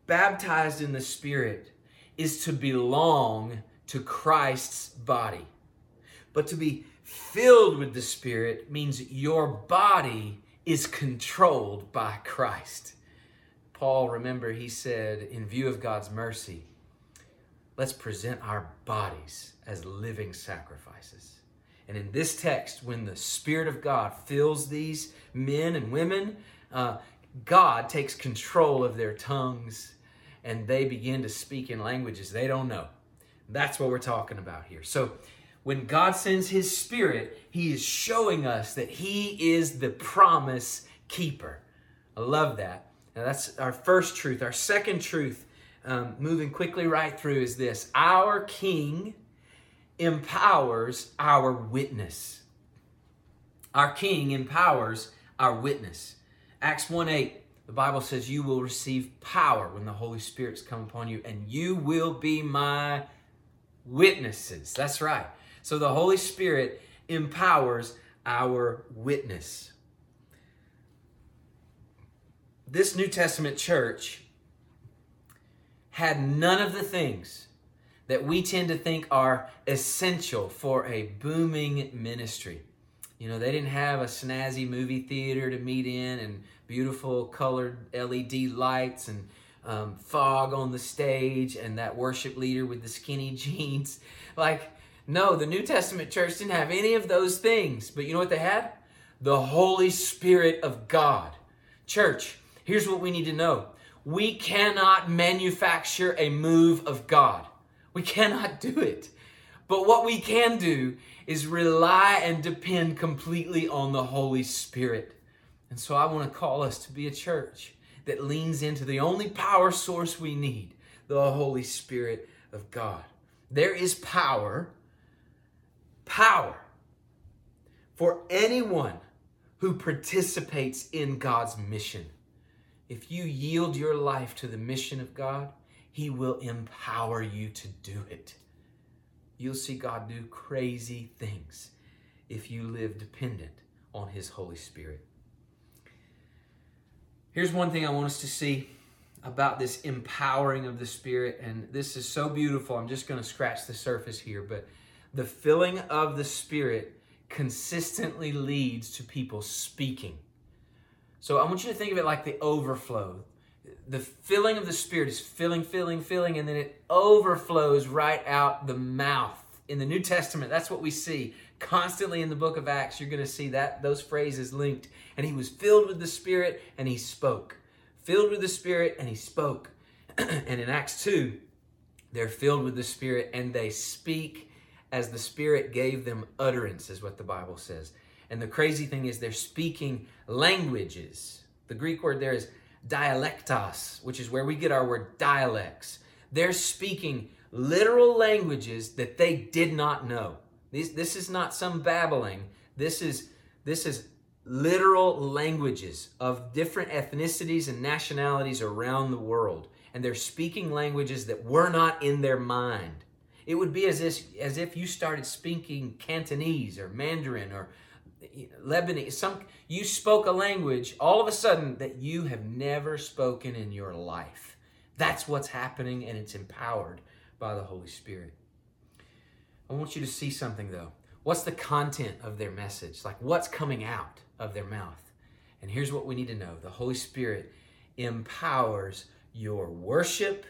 baptized 0.07 0.81
in 0.81 0.93
the 0.93 1.01
Spirit 1.01 1.71
is 2.17 2.43
to 2.45 2.53
belong 2.53 3.63
to 3.87 4.01
Christ's 4.01 4.89
body. 4.89 5.45
But 6.33 6.47
to 6.47 6.55
be 6.55 6.85
filled 7.03 7.77
with 7.77 7.93
the 7.93 8.01
Spirit 8.01 8.71
means 8.71 9.11
your 9.11 9.47
body 9.47 10.39
is 10.65 10.87
controlled 10.87 11.91
by 11.91 12.17
Christ. 12.23 12.95
Paul, 13.73 14.09
remember, 14.09 14.51
he 14.51 14.69
said, 14.69 15.23
in 15.23 15.45
view 15.45 15.67
of 15.67 15.81
God's 15.81 16.11
mercy, 16.11 16.63
let's 17.77 17.93
present 17.93 18.39
our 18.43 18.69
bodies 18.85 19.53
as 19.65 19.83
living 19.85 20.33
sacrifices. 20.33 21.40
And 21.87 21.97
in 21.97 22.11
this 22.11 22.35
text, 22.35 22.83
when 22.83 23.05
the 23.05 23.15
Spirit 23.15 23.67
of 23.67 23.81
God 23.81 24.13
fills 24.25 24.69
these 24.69 25.13
men 25.33 25.75
and 25.75 25.91
women, 25.91 26.37
uh, 26.71 26.97
God 27.45 27.89
takes 27.89 28.15
control 28.15 28.83
of 28.83 28.97
their 28.97 29.13
tongues 29.13 29.95
and 30.43 30.67
they 30.67 30.85
begin 30.85 31.21
to 31.21 31.29
speak 31.29 31.69
in 31.69 31.79
languages 31.79 32.31
they 32.31 32.47
don't 32.47 32.67
know. 32.67 32.87
That's 33.49 33.79
what 33.79 33.89
we're 33.89 33.99
talking 33.99 34.37
about 34.37 34.65
here. 34.65 34.83
So, 34.83 35.11
when 35.63 35.85
God 35.85 36.15
sends 36.15 36.49
His 36.49 36.75
Spirit, 36.75 37.39
He 37.51 37.71
is 37.73 37.81
showing 37.81 38.47
us 38.47 38.73
that 38.73 38.89
He 38.89 39.53
is 39.53 39.79
the 39.79 39.89
promise 39.89 40.87
keeper. 41.07 41.59
I 42.17 42.21
love 42.21 42.57
that. 42.57 42.87
Now, 43.15 43.25
that's 43.25 43.57
our 43.59 43.71
first 43.71 44.15
truth. 44.15 44.41
Our 44.41 44.51
second 44.51 45.01
truth, 45.01 45.45
um, 45.85 46.15
moving 46.17 46.49
quickly 46.49 46.87
right 46.87 47.17
through, 47.19 47.41
is 47.41 47.57
this 47.57 47.91
Our 47.93 48.41
King 48.45 49.13
empowers 50.01 51.11
our 51.19 51.51
witness. 51.51 52.41
Our 53.73 53.93
King 53.93 54.31
empowers 54.31 55.11
our 55.39 55.53
witness. 55.53 56.15
Acts 56.61 56.89
1 56.89 57.07
8, 57.07 57.41
the 57.67 57.71
Bible 57.71 58.01
says, 58.01 58.29
You 58.29 58.43
will 58.43 58.61
receive 58.61 59.11
power 59.21 59.69
when 59.69 59.85
the 59.85 59.93
Holy 59.93 60.19
Spirit's 60.19 60.61
come 60.61 60.81
upon 60.81 61.07
you, 61.07 61.21
and 61.23 61.47
you 61.47 61.75
will 61.75 62.13
be 62.13 62.41
my 62.41 63.03
witnesses. 63.85 64.73
That's 64.73 65.01
right. 65.01 65.27
So 65.61 65.77
the 65.77 65.93
Holy 65.93 66.17
Spirit 66.17 66.81
empowers 67.07 67.95
our 68.25 68.85
witness. 68.95 69.71
This 72.67 72.95
New 72.95 73.07
Testament 73.07 73.57
church 73.57 74.23
had 75.91 76.27
none 76.27 76.61
of 76.61 76.73
the 76.73 76.83
things 76.83 77.47
that 78.11 78.25
we 78.25 78.43
tend 78.43 78.67
to 78.67 78.77
think 78.77 79.07
are 79.09 79.49
essential 79.67 80.49
for 80.49 80.85
a 80.85 81.03
booming 81.21 81.89
ministry. 81.93 82.61
You 83.19 83.29
know, 83.29 83.39
they 83.39 83.53
didn't 83.53 83.69
have 83.69 84.01
a 84.01 84.05
snazzy 84.05 84.67
movie 84.67 85.01
theater 85.01 85.49
to 85.49 85.57
meet 85.57 85.85
in 85.87 86.19
and 86.19 86.43
beautiful 86.67 87.23
colored 87.23 87.77
LED 87.93 88.51
lights 88.51 89.07
and 89.07 89.29
um, 89.65 89.95
fog 89.95 90.53
on 90.53 90.73
the 90.73 90.79
stage 90.79 91.55
and 91.55 91.77
that 91.77 91.95
worship 91.95 92.35
leader 92.35 92.65
with 92.65 92.81
the 92.81 92.89
skinny 92.89 93.31
jeans. 93.35 94.01
Like, 94.35 94.69
no, 95.07 95.37
the 95.37 95.45
New 95.45 95.61
Testament 95.61 96.11
church 96.11 96.37
didn't 96.39 96.51
have 96.51 96.69
any 96.69 96.95
of 96.95 97.07
those 97.07 97.37
things. 97.37 97.89
But 97.89 98.03
you 98.03 98.11
know 98.11 98.19
what 98.19 98.29
they 98.29 98.39
had? 98.39 98.73
The 99.21 99.39
Holy 99.39 99.89
Spirit 99.89 100.59
of 100.63 100.89
God. 100.89 101.31
Church, 101.85 102.39
here's 102.65 102.89
what 102.89 102.99
we 102.99 103.09
need 103.09 103.25
to 103.25 103.33
know 103.33 103.67
we 104.03 104.35
cannot 104.35 105.09
manufacture 105.09 106.13
a 106.17 106.29
move 106.29 106.85
of 106.85 107.07
God, 107.07 107.45
we 107.93 108.01
cannot 108.01 108.59
do 108.59 108.79
it. 108.79 109.09
But 109.67 109.87
what 109.87 110.05
we 110.05 110.19
can 110.19 110.57
do 110.57 110.97
is 111.27 111.47
rely 111.47 112.21
and 112.23 112.43
depend 112.43 112.97
completely 112.97 113.67
on 113.67 113.91
the 113.91 114.03
Holy 114.03 114.43
Spirit. 114.43 115.13
And 115.69 115.79
so 115.79 115.95
I 115.95 116.05
want 116.05 116.31
to 116.31 116.37
call 116.37 116.61
us 116.61 116.77
to 116.85 116.91
be 116.91 117.07
a 117.07 117.11
church 117.11 117.73
that 118.05 118.23
leans 118.23 118.61
into 118.61 118.83
the 118.83 118.99
only 118.99 119.29
power 119.29 119.71
source 119.71 120.19
we 120.19 120.35
need 120.35 120.73
the 121.07 121.31
Holy 121.31 121.63
Spirit 121.63 122.29
of 122.51 122.69
God. 122.71 123.03
There 123.49 123.73
is 123.73 123.95
power, 123.95 124.69
power 126.05 126.55
for 127.95 128.23
anyone 128.29 128.97
who 129.57 129.73
participates 129.73 130.89
in 130.91 131.19
God's 131.19 131.57
mission. 131.57 132.05
If 132.89 133.11
you 133.11 133.23
yield 133.23 133.75
your 133.75 133.95
life 133.95 134.35
to 134.35 134.47
the 134.47 134.57
mission 134.57 134.99
of 134.99 135.13
God, 135.13 135.49
He 135.91 136.09
will 136.09 136.39
empower 136.39 137.21
you 137.21 137.49
to 137.49 137.67
do 137.67 138.03
it. 138.09 138.35
You'll 139.37 139.55
see 139.55 139.75
God 139.75 140.07
do 140.07 140.23
crazy 140.27 141.11
things 141.19 141.71
if 142.29 142.49
you 142.49 142.63
live 142.63 142.97
dependent 142.97 143.51
on 143.93 144.07
His 144.07 144.29
Holy 144.29 144.55
Spirit. 144.55 145.05
Here's 147.33 147.51
one 147.51 147.71
thing 147.71 147.85
I 147.85 147.91
want 147.91 148.05
us 148.05 148.21
to 148.21 148.27
see 148.27 148.69
about 149.23 149.59
this 149.59 149.81
empowering 149.81 150.65
of 150.65 150.79
the 150.79 150.85
Spirit, 150.85 151.39
and 151.41 151.67
this 151.71 151.95
is 151.95 152.07
so 152.07 152.29
beautiful. 152.29 152.77
I'm 152.77 152.87
just 152.87 153.07
going 153.07 153.21
to 153.21 153.27
scratch 153.27 153.67
the 153.67 153.73
surface 153.73 154.19
here, 154.19 154.41
but 154.41 154.67
the 155.13 155.23
filling 155.23 155.79
of 155.79 156.17
the 156.17 156.23
Spirit 156.23 157.01
consistently 157.29 158.31
leads 158.31 158.91
to 158.91 159.03
people 159.03 159.41
speaking. 159.41 160.17
So 161.19 161.37
I 161.37 161.43
want 161.43 161.63
you 161.63 161.69
to 161.69 161.75
think 161.75 161.91
of 161.91 161.97
it 161.97 162.05
like 162.05 162.25
the 162.25 162.39
overflow. 162.39 163.23
The 163.87 163.99
filling 163.99 164.57
of 164.57 164.65
the 164.65 164.73
Spirit 164.73 165.09
is 165.09 165.19
filling, 165.19 165.63
filling, 165.63 166.01
filling, 166.01 166.37
and 166.37 166.47
then 166.47 166.55
it 166.55 166.81
overflows 166.89 167.87
right 167.87 168.25
out 168.25 168.67
the 168.67 168.77
mouth. 168.77 169.37
In 169.67 169.79
the 169.79 169.85
New 169.85 169.99
Testament, 169.99 170.49
that's 170.49 170.69
what 170.69 170.81
we 170.81 170.91
see 170.91 171.33
constantly 171.61 172.21
in 172.21 172.29
the 172.29 172.35
book 172.35 172.57
of 172.57 172.67
Acts, 172.67 172.99
you're 172.99 173.09
going 173.09 173.23
to 173.23 173.29
see 173.29 173.49
that 173.49 173.81
those 173.81 174.01
phrases 174.01 174.51
linked. 174.51 174.89
And 175.15 175.25
he 175.25 175.31
was 175.31 175.47
filled 175.47 175.87
with 175.87 175.99
the 175.99 176.07
Spirit 176.07 176.61
and 176.77 176.87
he 176.87 176.97
spoke. 176.97 177.57
Filled 178.03 178.31
with 178.31 178.41
the 178.41 178.47
Spirit 178.47 178.97
and 178.99 179.07
he 179.07 179.15
spoke. 179.15 179.69
and 180.17 180.59
in 180.59 180.69
Acts 180.69 181.03
2, 181.03 181.37
they're 182.11 182.27
filled 182.27 182.63
with 182.63 182.75
the 182.75 182.83
Spirit 182.83 183.29
and 183.33 183.53
they 183.53 183.69
speak 183.69 184.49
as 184.91 185.09
the 185.09 185.19
Spirit 185.19 185.71
gave 185.71 186.03
them 186.03 186.25
utterance, 186.37 186.89
is 186.89 187.01
what 187.01 187.17
the 187.17 187.23
Bible 187.23 187.55
says. 187.55 187.93
And 188.29 188.41
the 188.41 188.47
crazy 188.47 188.85
thing 188.85 189.05
is, 189.05 189.19
they're 189.19 189.31
speaking 189.31 190.07
languages. 190.27 191.43
The 191.67 191.75
Greek 191.75 192.03
word 192.03 192.19
there 192.19 192.33
is 192.33 192.49
dialectos, 192.87 194.03
which 194.03 194.19
is 194.19 194.29
where 194.29 194.45
we 194.45 194.55
get 194.55 194.71
our 194.71 194.85
word 194.85 195.17
dialects. 195.17 195.99
They're 196.31 196.53
speaking 196.53 197.29
literal 197.51 198.17
languages 198.17 198.93
that 198.93 199.17
they 199.17 199.35
did 199.35 199.73
not 199.73 200.07
know. 200.07 200.37
This, 200.71 200.89
this 200.89 201.15
is 201.15 201.29
not 201.29 201.53
some 201.53 201.81
babbling. 201.81 202.43
This 202.77 203.01
is, 203.01 203.29
this 203.65 203.85
is 203.85 204.07
literal 204.45 205.19
languages 205.19 206.09
of 206.19 206.53
different 206.53 206.89
ethnicities 206.89 207.67
and 207.67 207.81
nationalities 207.81 208.61
around 208.61 209.11
the 209.11 209.17
world. 209.17 209.67
And 209.93 210.03
they're 210.03 210.15
speaking 210.15 210.71
languages 210.71 211.25
that 211.25 211.43
were 211.43 211.69
not 211.69 212.01
in 212.01 212.21
their 212.21 212.39
mind. 212.39 213.03
It 213.45 213.55
would 213.55 213.73
be 213.73 213.85
as 213.87 214.01
if, 214.01 214.23
as 214.39 214.57
if 214.57 214.77
you 214.77 214.87
started 214.87 215.25
speaking 215.25 215.95
Cantonese 215.99 216.79
or 216.79 216.87
Mandarin 216.89 217.51
or 217.51 217.69
Lebanese. 218.65 219.13
Some, 219.13 219.41
you 219.67 219.83
spoke 219.83 220.25
a 220.25 220.31
language 220.31 220.95
all 220.99 221.21
of 221.21 221.27
a 221.27 221.31
sudden 221.31 221.77
that 221.77 221.97
you 221.97 222.23
have 222.23 222.45
never 222.45 222.97
spoken 222.97 223.55
in 223.55 223.71
your 223.71 223.93
life. 223.93 224.57
That's 224.97 225.27
what's 225.27 225.47
happening, 225.47 226.07
and 226.07 226.17
it's 226.17 226.35
empowered 226.35 227.01
by 227.39 227.55
the 227.55 227.63
Holy 227.63 227.87
Spirit. 227.87 228.33
I 229.69 229.73
want 229.73 229.95
you 229.95 230.01
to 230.01 230.07
see 230.07 230.29
something 230.29 230.69
though. 230.71 230.91
What's 231.23 231.43
the 231.43 231.51
content 231.51 232.15
of 232.23 232.37
their 232.37 232.51
message? 232.51 233.05
Like 233.05 233.21
what's 233.21 233.47
coming 233.47 233.83
out 233.83 234.19
of 234.37 234.53
their 234.53 234.65
mouth? 234.65 235.11
And 235.61 235.71
here's 235.71 235.93
what 235.93 236.05
we 236.05 236.15
need 236.15 236.27
to 236.27 236.35
know 236.35 236.57
the 236.61 236.69
Holy 236.69 236.95
Spirit 236.95 237.53
empowers 237.97 239.05
your 239.33 239.69
worship 239.69 240.45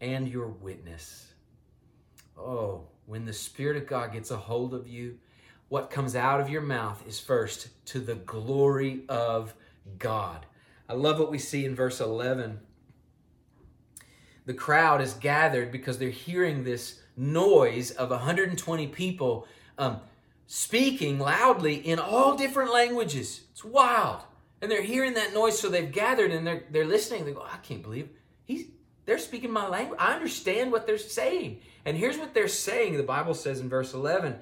and 0.00 0.26
your 0.26 0.48
witness. 0.48 1.32
Oh, 2.36 2.88
when 3.06 3.24
the 3.24 3.32
Spirit 3.32 3.76
of 3.76 3.86
God 3.86 4.12
gets 4.12 4.30
a 4.30 4.36
hold 4.36 4.74
of 4.74 4.88
you, 4.88 5.18
what 5.70 5.88
comes 5.88 6.14
out 6.14 6.40
of 6.40 6.50
your 6.50 6.60
mouth 6.60 7.02
is 7.08 7.18
first 7.18 7.68
to 7.86 8.00
the 8.00 8.16
glory 8.16 9.04
of 9.08 9.54
God. 9.98 10.44
I 10.88 10.94
love 10.94 11.18
what 11.18 11.30
we 11.30 11.38
see 11.38 11.64
in 11.64 11.74
verse 11.74 12.00
11 12.00 12.60
the 14.46 14.54
crowd 14.54 15.00
is 15.00 15.12
gathered 15.12 15.70
because 15.70 15.98
they're 15.98 16.10
hearing 16.10 16.64
this 16.64 17.00
noise 17.16 17.92
of 17.92 18.10
120 18.10 18.88
people 18.88 19.46
um, 19.78 20.00
speaking 20.48 21.20
loudly 21.20 21.76
in 21.76 22.00
all 22.00 22.36
different 22.36 22.72
languages. 22.72 23.42
It's 23.52 23.62
wild. 23.62 24.22
And 24.60 24.68
they're 24.68 24.82
hearing 24.82 25.14
that 25.14 25.34
noise, 25.34 25.56
so 25.56 25.68
they've 25.68 25.92
gathered 25.92 26.32
and 26.32 26.44
they're, 26.44 26.64
they're 26.68 26.84
listening. 26.84 27.26
They 27.26 27.32
go, 27.32 27.46
I 27.48 27.58
can't 27.58 27.82
believe 27.82 28.08
he's, 28.44 28.66
they're 29.06 29.18
speaking 29.18 29.52
my 29.52 29.68
language. 29.68 30.00
I 30.02 30.14
understand 30.14 30.72
what 30.72 30.84
they're 30.84 30.98
saying. 30.98 31.60
And 31.84 31.96
here's 31.96 32.18
what 32.18 32.34
they're 32.34 32.48
saying 32.48 32.96
the 32.96 33.04
Bible 33.04 33.34
says 33.34 33.60
in 33.60 33.68
verse 33.68 33.94
11 33.94 34.36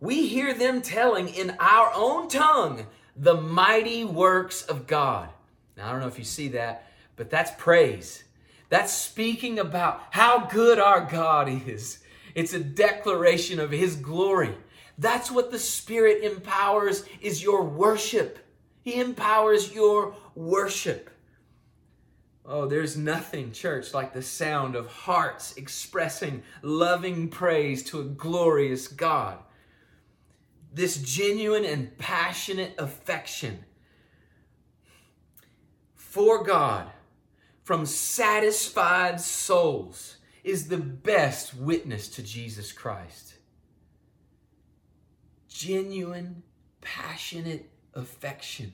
We 0.00 0.26
hear 0.26 0.54
them 0.54 0.80
telling 0.80 1.28
in 1.28 1.56
our 1.60 1.92
own 1.94 2.28
tongue 2.28 2.86
the 3.14 3.34
mighty 3.34 4.04
works 4.04 4.62
of 4.62 4.86
God. 4.86 5.28
Now, 5.76 5.88
I 5.88 5.92
don't 5.92 6.00
know 6.00 6.08
if 6.08 6.18
you 6.18 6.24
see 6.24 6.48
that, 6.48 6.90
but 7.16 7.30
that's 7.30 7.50
praise. 7.58 8.24
That's 8.70 8.92
speaking 8.92 9.58
about 9.58 10.00
how 10.10 10.46
good 10.46 10.78
our 10.78 11.04
God 11.04 11.48
is. 11.68 11.98
It's 12.34 12.54
a 12.54 12.60
declaration 12.60 13.60
of 13.60 13.70
his 13.70 13.96
glory. 13.96 14.54
That's 14.96 15.30
what 15.30 15.50
the 15.50 15.58
Spirit 15.58 16.22
empowers 16.22 17.04
is 17.20 17.42
your 17.42 17.64
worship. 17.64 18.38
He 18.82 19.00
empowers 19.00 19.74
your 19.74 20.14
worship. 20.34 21.10
Oh, 22.46 22.66
there's 22.66 22.96
nothing, 22.96 23.52
church, 23.52 23.92
like 23.92 24.12
the 24.12 24.22
sound 24.22 24.74
of 24.74 24.86
hearts 24.86 25.54
expressing 25.56 26.42
loving 26.62 27.28
praise 27.28 27.82
to 27.84 28.00
a 28.00 28.04
glorious 28.04 28.88
God. 28.88 29.38
This 30.72 30.96
genuine 30.98 31.64
and 31.64 31.96
passionate 31.98 32.74
affection 32.78 33.64
for 35.94 36.44
God 36.44 36.90
from 37.62 37.86
satisfied 37.86 39.20
souls 39.20 40.16
is 40.44 40.68
the 40.68 40.78
best 40.78 41.54
witness 41.54 42.08
to 42.08 42.22
Jesus 42.22 42.72
Christ. 42.72 43.34
Genuine, 45.48 46.42
passionate 46.80 47.70
affection 47.94 48.72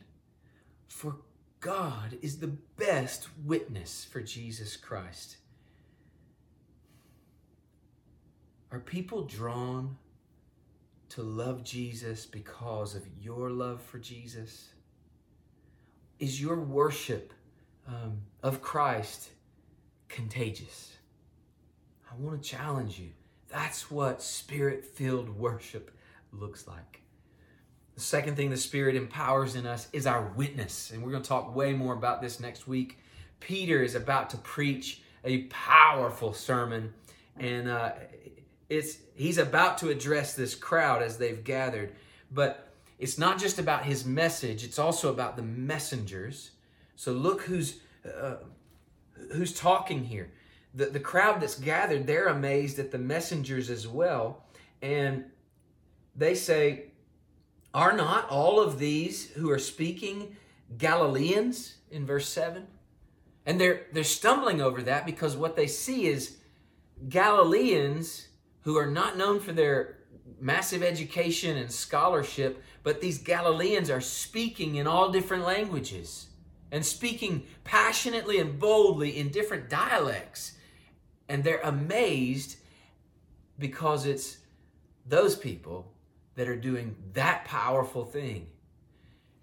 for 0.88 1.16
God 1.61 2.16
is 2.22 2.38
the 2.38 2.56
best 2.76 3.28
witness 3.44 4.04
for 4.04 4.20
Jesus 4.20 4.76
Christ. 4.76 5.37
Are 8.70 8.80
people 8.80 9.22
drawn 9.22 9.96
to 11.10 11.22
love 11.22 11.64
Jesus 11.64 12.26
because 12.26 12.94
of 12.94 13.02
your 13.20 13.50
love 13.50 13.80
for 13.82 13.98
Jesus? 13.98 14.70
Is 16.18 16.40
your 16.40 16.56
worship 16.56 17.32
um, 17.86 18.20
of 18.42 18.62
Christ 18.62 19.30
contagious? 20.08 20.96
I 22.10 22.14
want 22.16 22.42
to 22.42 22.48
challenge 22.48 22.98
you. 22.98 23.10
That's 23.48 23.90
what 23.90 24.22
spirit 24.22 24.84
filled 24.84 25.28
worship 25.28 25.90
looks 26.32 26.66
like. 26.66 27.02
The 27.94 28.02
second 28.02 28.36
thing 28.36 28.50
the 28.50 28.58
Spirit 28.58 28.94
empowers 28.94 29.54
in 29.54 29.66
us 29.66 29.88
is 29.92 30.06
our 30.06 30.30
witness. 30.36 30.90
And 30.90 31.02
we're 31.02 31.10
going 31.12 31.22
to 31.22 31.28
talk 31.28 31.56
way 31.56 31.72
more 31.72 31.94
about 31.94 32.20
this 32.20 32.40
next 32.40 32.68
week. 32.68 32.98
Peter 33.40 33.82
is 33.82 33.94
about 33.94 34.28
to 34.30 34.36
preach 34.38 35.00
a 35.24 35.44
powerful 35.44 36.32
sermon, 36.32 36.92
and 37.38 37.68
uh, 37.68 37.92
it's 38.68 38.98
he's 39.14 39.38
about 39.38 39.79
to 39.79 39.90
address 39.90 40.35
this 40.35 40.55
crowd 40.55 41.02
as 41.02 41.18
they've 41.18 41.42
gathered. 41.42 41.94
But 42.31 42.72
it's 42.98 43.18
not 43.18 43.38
just 43.38 43.59
about 43.59 43.85
his 43.85 44.05
message; 44.05 44.64
it's 44.64 44.79
also 44.79 45.12
about 45.12 45.37
the 45.37 45.42
messengers. 45.42 46.50
So 46.96 47.12
look 47.12 47.42
who's 47.42 47.81
uh, 48.05 48.37
who's 49.33 49.52
talking 49.52 50.05
here. 50.05 50.33
The 50.74 50.87
the 50.87 51.00
crowd 51.00 51.40
that's 51.40 51.59
gathered, 51.59 52.07
they're 52.07 52.26
amazed 52.26 52.79
at 52.79 52.90
the 52.90 52.98
messengers 52.98 53.70
as 53.70 53.87
well, 53.87 54.44
and 54.83 55.26
they 56.14 56.35
say, 56.35 56.87
are 57.74 57.92
not 57.92 58.29
all 58.31 58.61
of 58.61 58.79
these 58.79 59.31
who 59.33 59.50
are 59.50 59.59
speaking 59.59 60.37
Galileans 60.79 61.76
in 61.90 62.07
verse 62.07 62.29
7? 62.29 62.66
And 63.44 63.61
they're 63.61 63.83
they're 63.92 64.02
stumbling 64.02 64.61
over 64.61 64.83
that 64.83 65.07
because 65.07 65.37
what 65.37 65.57
they 65.57 65.66
see 65.66 66.07
is 66.07 66.38
Galileans 67.09 68.25
who 68.66 68.76
are 68.76 68.90
not 68.90 69.16
known 69.16 69.38
for 69.38 69.52
their 69.52 69.96
massive 70.40 70.83
education 70.83 71.57
and 71.57 71.70
scholarship, 71.70 72.61
but 72.83 73.00
these 73.00 73.18
Galileans 73.18 73.88
are 73.90 74.00
speaking 74.00 74.74
in 74.74 74.88
all 74.88 75.12
different 75.12 75.44
languages 75.44 76.26
and 76.72 76.85
speaking 76.85 77.44
passionately 77.62 78.40
and 78.40 78.59
boldly 78.59 79.18
in 79.18 79.29
different 79.29 79.70
dialects. 79.70 80.55
And 81.29 81.44
they're 81.44 81.61
amazed 81.61 82.57
because 83.57 84.05
it's 84.05 84.38
those 85.07 85.37
people 85.37 85.92
that 86.35 86.48
are 86.48 86.57
doing 86.57 86.96
that 87.12 87.44
powerful 87.44 88.05
thing. 88.05 88.48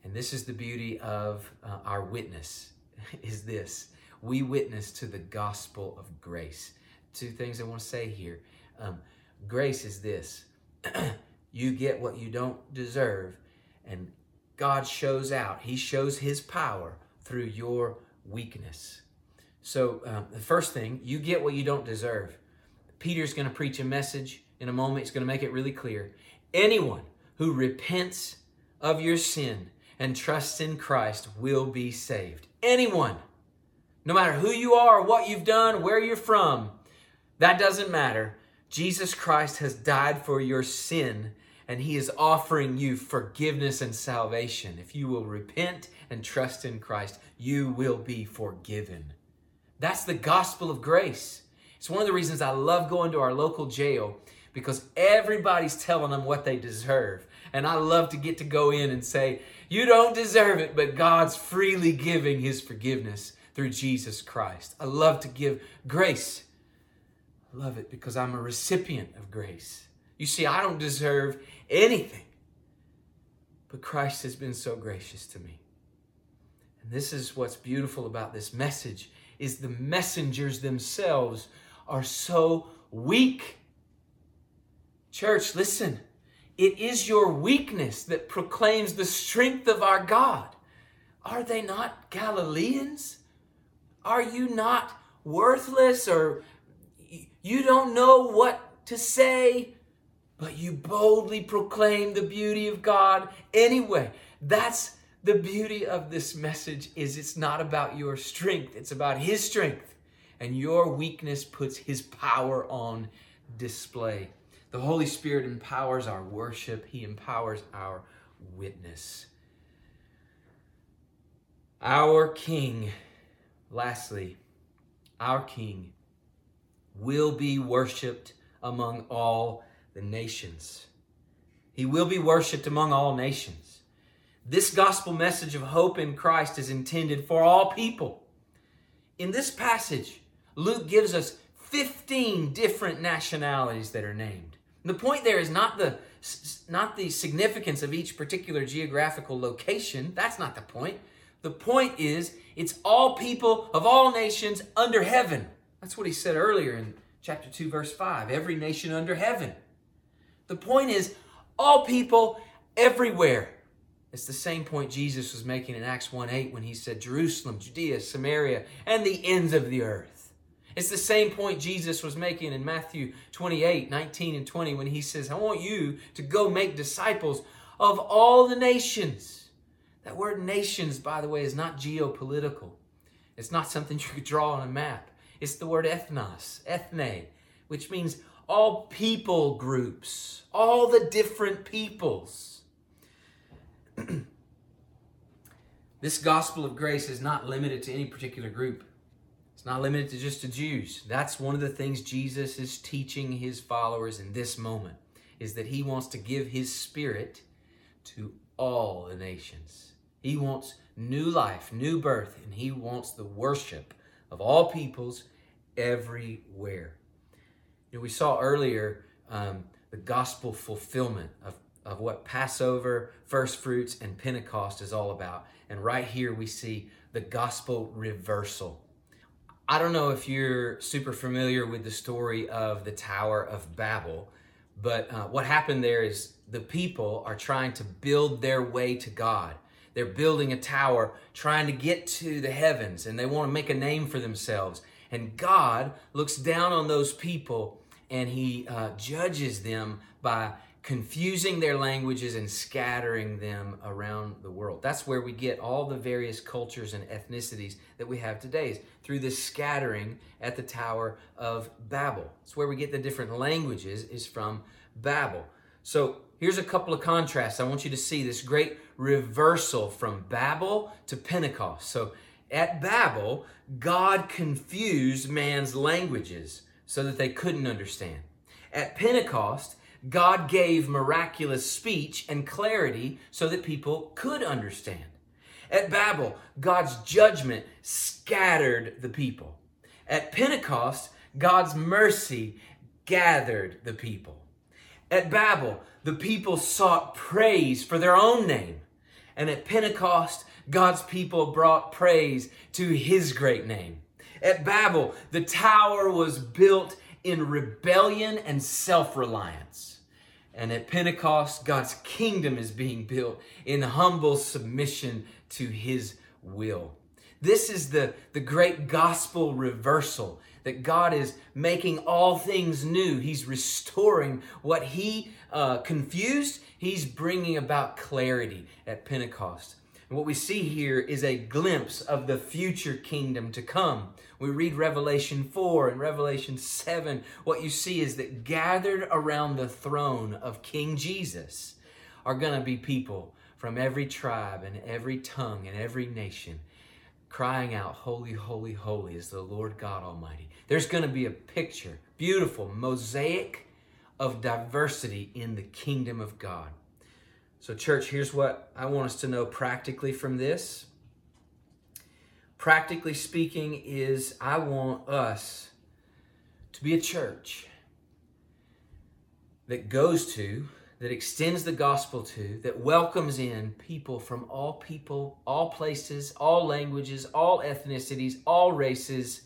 And 0.03 0.13
this 0.13 0.33
is 0.33 0.43
the 0.43 0.51
beauty 0.51 0.99
of 0.99 1.49
uh, 1.63 1.77
our 1.85 2.01
witness 2.01 2.73
is 3.23 3.43
this. 3.43 3.87
We 4.21 4.41
witness 4.41 4.91
to 4.91 5.05
the 5.05 5.19
gospel 5.19 5.95
of 5.97 6.19
grace. 6.19 6.73
Two 7.13 7.29
things 7.29 7.61
I 7.61 7.63
want 7.63 7.79
to 7.79 7.87
say 7.87 8.09
here. 8.09 8.41
Um, 8.81 8.99
grace 9.47 9.85
is 9.85 10.01
this. 10.01 10.45
you 11.51 11.71
get 11.71 11.99
what 11.99 12.17
you 12.17 12.29
don't 12.29 12.73
deserve 12.73 13.37
and 13.85 14.11
God 14.57 14.87
shows 14.87 15.31
out. 15.31 15.61
He 15.61 15.75
shows 15.75 16.17
his 16.17 16.41
power 16.41 16.97
through 17.23 17.45
your 17.45 17.97
weakness. 18.25 19.01
So, 19.61 20.01
um, 20.05 20.25
the 20.31 20.39
first 20.39 20.73
thing, 20.73 20.99
you 21.03 21.19
get 21.19 21.43
what 21.43 21.53
you 21.53 21.63
don't 21.63 21.85
deserve. 21.85 22.37
Peter's 22.99 23.33
going 23.33 23.47
to 23.47 23.53
preach 23.53 23.79
a 23.79 23.83
message 23.83 24.43
in 24.59 24.69
a 24.69 24.73
moment. 24.73 24.99
He's 24.99 25.11
going 25.11 25.21
to 25.21 25.27
make 25.27 25.43
it 25.43 25.51
really 25.51 25.71
clear. 25.71 26.13
Anyone 26.53 27.03
who 27.35 27.53
repents 27.53 28.37
of 28.81 29.01
your 29.01 29.17
sin 29.17 29.69
and 29.99 30.15
trusts 30.15 30.59
in 30.59 30.77
Christ 30.77 31.29
will 31.39 31.65
be 31.65 31.91
saved. 31.91 32.47
Anyone, 32.61 33.15
no 34.05 34.13
matter 34.13 34.33
who 34.33 34.49
you 34.49 34.73
are, 34.73 35.01
what 35.01 35.27
you've 35.27 35.45
done, 35.45 35.81
where 35.81 35.99
you're 35.99 36.15
from, 36.15 36.71
that 37.39 37.59
doesn't 37.59 37.89
matter. 37.89 38.37
Jesus 38.73 39.13
Christ 39.13 39.59
has 39.59 39.75
died 39.75 40.25
for 40.25 40.41
your 40.41 40.63
sin 40.63 41.33
and 41.67 41.79
he 41.79 41.95
is 41.95 42.09
offering 42.17 42.79
you 42.79 42.97
forgiveness 42.97 43.83
and 43.83 43.93
salvation. 43.93 44.79
If 44.79 44.95
you 44.95 45.07
will 45.07 45.25
repent 45.25 45.89
and 46.09 46.23
trust 46.23 46.65
in 46.65 46.79
Christ, 46.79 47.19
you 47.37 47.69
will 47.69 47.97
be 47.97 48.25
forgiven. 48.25 49.13
That's 49.79 50.05
the 50.05 50.15
gospel 50.15 50.71
of 50.71 50.81
grace. 50.81 51.43
It's 51.77 51.87
one 51.87 52.01
of 52.01 52.07
the 52.07 52.13
reasons 52.13 52.41
I 52.41 52.49
love 52.49 52.89
going 52.89 53.11
to 53.11 53.19
our 53.19 53.31
local 53.31 53.67
jail 53.67 54.17
because 54.53 54.85
everybody's 54.97 55.75
telling 55.75 56.09
them 56.09 56.25
what 56.25 56.43
they 56.43 56.57
deserve. 56.57 57.27
And 57.53 57.67
I 57.67 57.75
love 57.75 58.09
to 58.09 58.17
get 58.17 58.39
to 58.39 58.43
go 58.43 58.71
in 58.71 58.89
and 58.89 59.05
say, 59.05 59.43
You 59.69 59.85
don't 59.85 60.15
deserve 60.15 60.57
it, 60.57 60.75
but 60.75 60.95
God's 60.95 61.35
freely 61.35 61.91
giving 61.91 62.41
His 62.41 62.59
forgiveness 62.59 63.33
through 63.53 63.69
Jesus 63.69 64.23
Christ. 64.23 64.73
I 64.79 64.85
love 64.85 65.19
to 65.19 65.27
give 65.27 65.61
grace. 65.87 66.45
Love 67.53 67.77
it 67.77 67.89
because 67.91 68.17
I'm 68.17 68.33
a 68.33 68.41
recipient 68.41 69.15
of 69.15 69.29
grace. 69.29 69.87
You 70.17 70.25
see, 70.25 70.45
I 70.45 70.61
don't 70.61 70.79
deserve 70.79 71.37
anything, 71.69 72.25
but 73.69 73.81
Christ 73.81 74.23
has 74.23 74.35
been 74.35 74.53
so 74.53 74.75
gracious 74.75 75.27
to 75.27 75.39
me. 75.39 75.59
And 76.81 76.91
this 76.91 77.13
is 77.13 77.35
what's 77.37 77.55
beautiful 77.55 78.05
about 78.05 78.33
this 78.33 78.53
message 78.53 79.11
is 79.39 79.57
the 79.57 79.69
messengers 79.69 80.61
themselves 80.61 81.47
are 81.87 82.03
so 82.03 82.67
weak 82.91 83.57
Church, 85.13 85.53
listen. 85.53 85.99
It 86.57 86.79
is 86.79 87.07
your 87.07 87.31
weakness 87.31 88.01
that 88.05 88.27
proclaims 88.27 88.93
the 88.93 89.05
strength 89.05 89.67
of 89.67 89.83
our 89.83 90.03
God. 90.03 90.55
Are 91.23 91.43
they 91.43 91.61
not 91.61 92.09
Galileans? 92.09 93.19
Are 94.03 94.23
you 94.23 94.49
not 94.49 94.99
worthless 95.23 96.07
or 96.07 96.43
you 97.43 97.61
don't 97.61 97.93
know 97.93 98.29
what 98.29 98.85
to 98.87 98.97
say, 98.97 99.75
but 100.37 100.57
you 100.57 100.71
boldly 100.71 101.41
proclaim 101.41 102.13
the 102.13 102.23
beauty 102.23 102.67
of 102.67 102.81
God 102.81 103.29
anyway? 103.53 104.11
That's 104.41 104.95
the 105.23 105.35
beauty 105.35 105.85
of 105.85 106.09
this 106.09 106.35
message 106.35 106.89
is 106.95 107.17
it's 107.17 107.37
not 107.37 107.61
about 107.61 107.97
your 107.97 108.17
strength, 108.17 108.75
it's 108.75 108.91
about 108.91 109.19
his 109.19 109.43
strength. 109.43 109.93
And 110.39 110.57
your 110.57 110.89
weakness 110.89 111.45
puts 111.45 111.77
his 111.77 112.01
power 112.01 112.65
on 112.69 113.07
display. 113.57 114.29
The 114.71 114.79
Holy 114.79 115.05
Spirit 115.05 115.45
empowers 115.45 116.07
our 116.07 116.23
worship, 116.23 116.87
He 116.87 117.03
empowers 117.03 117.61
our 117.75 118.01
witness. 118.55 119.27
Our 121.79 122.29
King, 122.29 122.89
lastly, 123.69 124.37
our 125.19 125.43
King 125.43 125.93
will 126.95 127.31
be 127.31 127.59
worshiped 127.59 128.33
among 128.61 129.05
all 129.09 129.63
the 129.93 130.01
nations. 130.01 130.87
He 131.73 131.85
will 131.85 132.05
be 132.05 132.19
worshiped 132.19 132.67
among 132.67 132.93
all 132.93 133.15
nations. 133.15 133.79
This 134.45 134.73
gospel 134.73 135.13
message 135.13 135.55
of 135.55 135.61
hope 135.61 135.97
in 135.97 136.15
Christ 136.15 136.59
is 136.59 136.69
intended 136.69 137.25
for 137.25 137.43
all 137.43 137.71
people. 137.71 138.23
In 139.17 139.31
this 139.31 139.49
passage, 139.49 140.21
Luke 140.55 140.87
gives 140.87 141.13
us 141.13 141.37
15 141.55 142.53
different 142.53 143.01
nationalities 143.01 143.91
that 143.91 144.03
are 144.03 144.13
named. 144.13 144.57
The 144.85 144.93
point 144.93 145.23
there 145.23 145.39
is 145.39 145.49
not 145.49 145.77
the 145.77 145.97
not 146.69 146.95
the 146.95 147.09
significance 147.09 147.83
of 147.83 147.93
each 147.93 148.15
particular 148.15 148.65
geographical 148.65 149.39
location. 149.39 150.13
That's 150.15 150.39
not 150.39 150.55
the 150.55 150.61
point. 150.61 150.99
The 151.41 151.51
point 151.51 151.99
is 151.99 152.35
it's 152.55 152.79
all 152.85 153.15
people 153.15 153.69
of 153.73 153.85
all 153.85 154.11
nations 154.11 154.61
under 154.75 155.03
heaven. 155.03 155.47
That's 155.83 155.97
what 155.97 156.07
he 156.07 156.13
said 156.13 156.37
earlier 156.37 156.77
in 156.77 156.93
chapter 157.21 157.49
2 157.49 157.69
verse 157.69 157.91
5. 157.91 158.31
Every 158.31 158.55
nation 158.55 158.93
under 158.93 159.15
heaven. 159.15 159.51
The 160.47 160.55
point 160.55 160.89
is 160.89 161.13
all 161.59 161.85
people 161.85 162.39
everywhere. 162.77 163.49
It's 164.13 164.25
the 164.25 164.31
same 164.31 164.63
point 164.63 164.91
Jesus 164.91 165.33
was 165.33 165.43
making 165.43 165.75
in 165.75 165.83
Acts 165.83 166.13
1 166.13 166.29
8 166.29 166.53
when 166.53 166.63
he 166.63 166.73
said 166.73 167.01
Jerusalem, 167.01 167.59
Judea, 167.59 167.99
Samaria, 167.99 168.63
and 168.85 169.05
the 169.05 169.25
ends 169.25 169.51
of 169.51 169.69
the 169.69 169.81
earth. 169.81 170.31
It's 170.77 170.89
the 170.89 170.97
same 170.97 171.31
point 171.31 171.59
Jesus 171.59 172.01
was 172.01 172.15
making 172.15 172.53
in 172.53 172.63
Matthew 172.63 173.11
28 173.33 173.91
19 173.91 174.35
and 174.35 174.47
20 174.47 174.75
when 174.75 174.87
he 174.87 175.01
says, 175.01 175.29
I 175.29 175.35
want 175.35 175.59
you 175.59 175.97
to 176.13 176.21
go 176.21 176.49
make 176.49 176.77
disciples 176.77 177.41
of 177.77 177.99
all 177.99 178.47
the 178.47 178.55
nations. 178.55 179.49
That 180.05 180.15
word 180.15 180.41
nations, 180.41 180.97
by 180.97 181.19
the 181.19 181.27
way, 181.27 181.43
is 181.43 181.55
not 181.55 181.77
geopolitical. 181.77 182.69
It's 183.35 183.51
not 183.51 183.69
something 183.69 183.99
you 183.99 184.07
could 184.15 184.23
draw 184.23 184.53
on 184.53 184.65
a 184.65 184.71
map. 184.71 185.09
It's 185.43 185.55
the 185.55 185.67
word 185.67 185.83
ethnos, 185.83 186.61
ethne, 186.65 187.23
which 187.67 187.91
means 187.91 188.15
all 188.47 188.83
people 188.83 189.55
groups, 189.55 190.43
all 190.53 190.87
the 190.87 191.09
different 191.11 191.65
peoples. 191.65 192.61
this 195.99 196.17
gospel 196.17 196.63
of 196.63 196.77
grace 196.77 197.09
is 197.09 197.21
not 197.21 197.49
limited 197.49 197.83
to 197.83 197.91
any 197.91 198.05
particular 198.05 198.49
group. 198.49 198.85
It's 199.53 199.65
not 199.65 199.81
limited 199.81 200.11
to 200.11 200.17
just 200.17 200.39
to 200.41 200.47
Jews. 200.47 201.03
That's 201.09 201.41
one 201.41 201.55
of 201.55 201.59
the 201.59 201.67
things 201.67 201.99
Jesus 201.99 202.57
is 202.57 202.77
teaching 202.77 203.33
his 203.33 203.59
followers 203.59 204.21
in 204.21 204.31
this 204.31 204.57
moment 204.57 204.95
is 205.41 205.55
that 205.55 205.67
he 205.67 205.83
wants 205.83 206.07
to 206.07 206.17
give 206.17 206.47
his 206.47 206.73
spirit 206.73 207.41
to 208.05 208.31
all 208.55 209.07
the 209.09 209.17
nations. 209.17 209.91
He 210.21 210.37
wants 210.37 210.75
new 210.95 211.25
life, 211.25 211.73
new 211.73 211.99
birth, 211.99 212.39
and 212.45 212.53
he 212.53 212.71
wants 212.71 213.11
the 213.11 213.25
worship 213.25 213.93
of 214.31 214.39
all 214.39 214.71
peoples 214.71 215.25
everywhere. 215.77 216.95
You 217.91 217.99
know, 217.99 218.01
we 218.01 218.09
saw 218.09 218.39
earlier 218.39 219.05
um, 219.29 219.65
the 219.91 219.97
gospel 219.97 220.53
fulfillment 220.53 221.29
of, 221.45 221.55
of 221.85 221.99
what 221.99 222.25
Passover, 222.25 223.11
first 223.25 223.59
fruits, 223.59 223.97
and 224.01 224.17
Pentecost 224.17 224.81
is 224.81 224.93
all 224.93 225.11
about. 225.11 225.45
And 225.69 225.83
right 225.83 226.05
here 226.05 226.33
we 226.33 226.47
see 226.47 226.89
the 227.11 227.21
gospel 227.21 227.91
reversal 227.95 228.83
I 229.67 229.79
don't 229.79 229.93
know 229.93 230.09
if 230.09 230.27
you're 230.27 230.79
super 230.81 231.13
familiar 231.13 231.65
with 231.65 231.85
the 231.85 231.91
story 231.91 232.49
of 232.49 232.83
the 232.83 232.91
Tower 232.91 233.45
of 233.45 233.77
Babel, 233.77 234.29
but 234.81 235.11
uh, 235.11 235.23
what 235.27 235.45
happened 235.45 235.81
there 235.81 236.03
is 236.03 236.33
the 236.51 236.59
people 236.59 237.23
are 237.25 237.35
trying 237.35 237.71
to 237.73 237.85
build 237.85 238.41
their 238.41 238.61
way 238.61 238.95
to 238.95 239.09
God. 239.09 239.55
They're 239.93 240.05
building 240.05 240.51
a 240.51 240.57
tower, 240.57 241.13
trying 241.33 241.65
to 241.67 241.71
get 241.71 242.07
to 242.07 242.41
the 242.41 242.51
heavens, 242.51 243.05
and 243.05 243.17
they 243.17 243.25
want 243.25 243.47
to 243.47 243.53
make 243.53 243.69
a 243.69 243.73
name 243.73 244.07
for 244.07 244.19
themselves. 244.19 244.81
And 245.13 245.37
God 245.37 245.93
looks 246.13 246.35
down 246.35 246.73
on 246.73 246.87
those 246.87 247.13
people 247.13 247.79
and 248.09 248.27
He 248.27 248.67
uh, 248.67 248.89
judges 248.97 249.61
them 249.61 249.99
by 250.23 250.53
confusing 250.81 251.61
their 251.61 251.77
languages 251.77 252.35
and 252.35 252.49
scattering 252.49 253.39
them 253.39 253.77
around 253.85 254.35
the 254.41 254.51
world. 254.51 254.81
That's 254.81 255.07
where 255.07 255.21
we 255.21 255.31
get 255.31 255.59
all 255.59 255.85
the 255.85 255.95
various 255.95 256.41
cultures 256.41 256.93
and 256.93 257.07
ethnicities 257.09 257.75
that 257.97 258.07
we 258.07 258.17
have 258.17 258.39
today, 258.39 258.81
through 259.03 259.19
this 259.19 259.41
scattering 259.41 260.19
at 260.41 260.57
the 260.57 260.63
Tower 260.63 261.17
of 261.37 261.69
Babel. 261.87 262.29
It's 262.43 262.57
where 262.57 262.67
we 262.67 262.75
get 262.75 262.91
the 262.91 262.97
different 262.97 263.37
languages, 263.37 264.03
is 264.05 264.27
from 264.27 264.63
Babel. 264.95 265.45
So 265.83 266.17
here's 266.37 266.57
a 266.57 266.63
couple 266.63 266.93
of 266.93 266.99
contrasts. 267.01 267.61
I 267.61 267.63
want 267.63 267.85
you 267.85 267.91
to 267.91 267.97
see 267.97 268.23
this 268.23 268.41
great 268.41 268.77
reversal 268.97 269.89
from 269.89 270.25
Babel 270.27 270.91
to 271.07 271.15
Pentecost. 271.15 271.89
So 271.89 272.13
at 272.53 272.79
Babel, 272.79 273.45
God 273.79 274.29
confused 274.29 275.27
man's 275.29 275.75
languages 275.75 276.61
so 276.85 277.03
that 277.03 277.17
they 277.17 277.29
couldn't 277.29 277.67
understand. 277.67 278.19
At 278.71 278.95
Pentecost, 278.95 279.75
God 280.09 280.49
gave 280.49 280.87
miraculous 280.87 281.69
speech 281.69 282.25
and 282.29 282.45
clarity 282.45 283.19
so 283.31 283.47
that 283.49 283.63
people 283.63 284.11
could 284.15 284.43
understand. 284.43 285.05
At 285.71 285.89
Babel, 285.89 286.37
God's 286.59 286.97
judgment 286.97 287.65
scattered 287.81 289.01
the 289.01 289.09
people. 289.09 289.57
At 290.07 290.31
Pentecost, 290.31 291.09
God's 291.37 291.73
mercy 291.73 292.57
gathered 293.05 293.79
the 293.83 293.93
people. 293.93 294.37
At 295.09 295.31
Babel, 295.31 295.81
the 296.03 296.13
people 296.13 296.57
sought 296.57 297.15
praise 297.15 297.83
for 297.83 297.97
their 297.97 298.15
own 298.15 298.45
name. 298.45 298.81
And 299.35 299.49
at 299.49 299.65
Pentecost, 299.65 300.45
God's 300.69 301.01
people 301.01 301.47
brought 301.47 301.91
praise 301.91 302.49
to 302.73 302.89
his 302.89 303.33
great 303.33 303.67
name. 303.67 304.01
At 304.41 304.65
Babel, 304.65 305.15
the 305.31 305.41
tower 305.41 306.09
was 306.09 306.39
built 306.39 306.97
in 307.23 307.47
rebellion 307.47 308.37
and 308.37 308.61
self 308.61 309.15
reliance. 309.15 309.99
And 310.53 310.71
at 310.71 310.87
Pentecost, 310.87 311.65
God's 311.65 311.95
kingdom 312.03 312.57
is 312.57 312.71
being 312.71 313.05
built 313.05 313.41
in 313.65 313.81
humble 313.81 314.37
submission 314.37 315.25
to 315.49 315.65
his 315.65 316.17
will. 316.43 316.93
This 317.41 317.69
is 317.69 317.89
the, 317.89 318.13
the 318.33 318.39
great 318.39 318.87
gospel 318.87 319.53
reversal 319.53 320.39
that 320.63 320.83
God 320.83 321.13
is 321.13 321.35
making 321.53 321.99
all 321.99 322.37
things 322.37 322.85
new. 322.85 323.17
He's 323.17 323.45
restoring 323.45 324.43
what 324.61 324.83
he 324.83 325.31
uh, 325.51 325.79
confused, 325.79 326.61
he's 326.77 327.05
bringing 327.05 327.57
about 327.57 327.97
clarity 327.97 328.65
at 328.87 329.05
Pentecost. 329.05 329.75
What 330.13 330.25
we 330.25 330.35
see 330.35 330.61
here 330.61 330.99
is 330.99 331.23
a 331.23 331.37
glimpse 331.37 332.01
of 332.01 332.27
the 332.27 332.37
future 332.37 332.93
kingdom 332.93 333.51
to 333.53 333.63
come. 333.63 334.13
We 334.37 334.51
read 334.51 334.75
Revelation 334.75 335.43
4 335.43 335.89
and 335.89 335.99
Revelation 335.99 336.59
7. 336.59 337.23
What 337.43 337.63
you 337.63 337.71
see 337.71 337.99
is 337.99 338.15
that 338.17 338.43
gathered 338.43 339.07
around 339.09 339.55
the 339.55 339.67
throne 339.67 340.35
of 340.35 340.61
King 340.61 340.97
Jesus 340.97 341.75
are 342.27 342.35
going 342.35 342.57
to 342.59 342.63
be 342.63 342.77
people 342.77 343.33
from 343.57 343.79
every 343.79 344.05
tribe 344.05 344.63
and 344.63 344.81
every 344.85 345.17
tongue 345.17 345.67
and 345.67 345.75
every 345.75 346.05
nation 346.05 346.59
crying 347.33 347.73
out, 347.73 347.95
Holy, 347.95 348.33
holy, 348.33 348.73
holy 348.73 349.15
is 349.15 349.29
the 349.29 349.41
Lord 349.41 349.79
God 349.79 350.03
Almighty. 350.03 350.47
There's 350.67 350.85
going 350.85 351.01
to 351.01 351.09
be 351.09 351.25
a 351.25 351.31
picture, 351.31 351.97
beautiful 352.19 352.71
mosaic 352.71 353.65
of 354.19 354.41
diversity 354.41 355.31
in 355.33 355.55
the 355.55 355.63
kingdom 355.63 356.21
of 356.21 356.37
God. 356.37 356.69
So, 357.63 357.73
church, 357.73 358.09
here's 358.09 358.33
what 358.33 358.73
I 358.75 358.87
want 358.87 359.05
us 359.05 359.21
to 359.21 359.27
know 359.29 359.45
practically 359.45 360.11
from 360.11 360.35
this. 360.35 360.87
Practically 362.57 363.13
speaking, 363.13 363.81
is 363.85 364.35
I 364.41 364.57
want 364.57 365.07
us 365.07 365.69
to 366.73 366.83
be 366.83 366.93
a 366.93 366.99
church 366.99 367.67
that 369.67 369.87
goes 369.87 370.33
to, 370.33 370.67
that 370.99 371.09
extends 371.09 371.63
the 371.63 371.71
gospel 371.71 372.23
to, 372.23 372.59
that 372.63 372.81
welcomes 372.81 373.39
in 373.39 373.71
people 373.77 374.19
from 374.19 374.43
all 374.49 374.73
people, 374.73 375.39
all 375.47 375.69
places, 375.69 376.33
all 376.33 376.65
languages, 376.65 377.27
all 377.27 377.59
ethnicities, 377.59 378.39
all 378.45 378.73
races. 378.73 379.43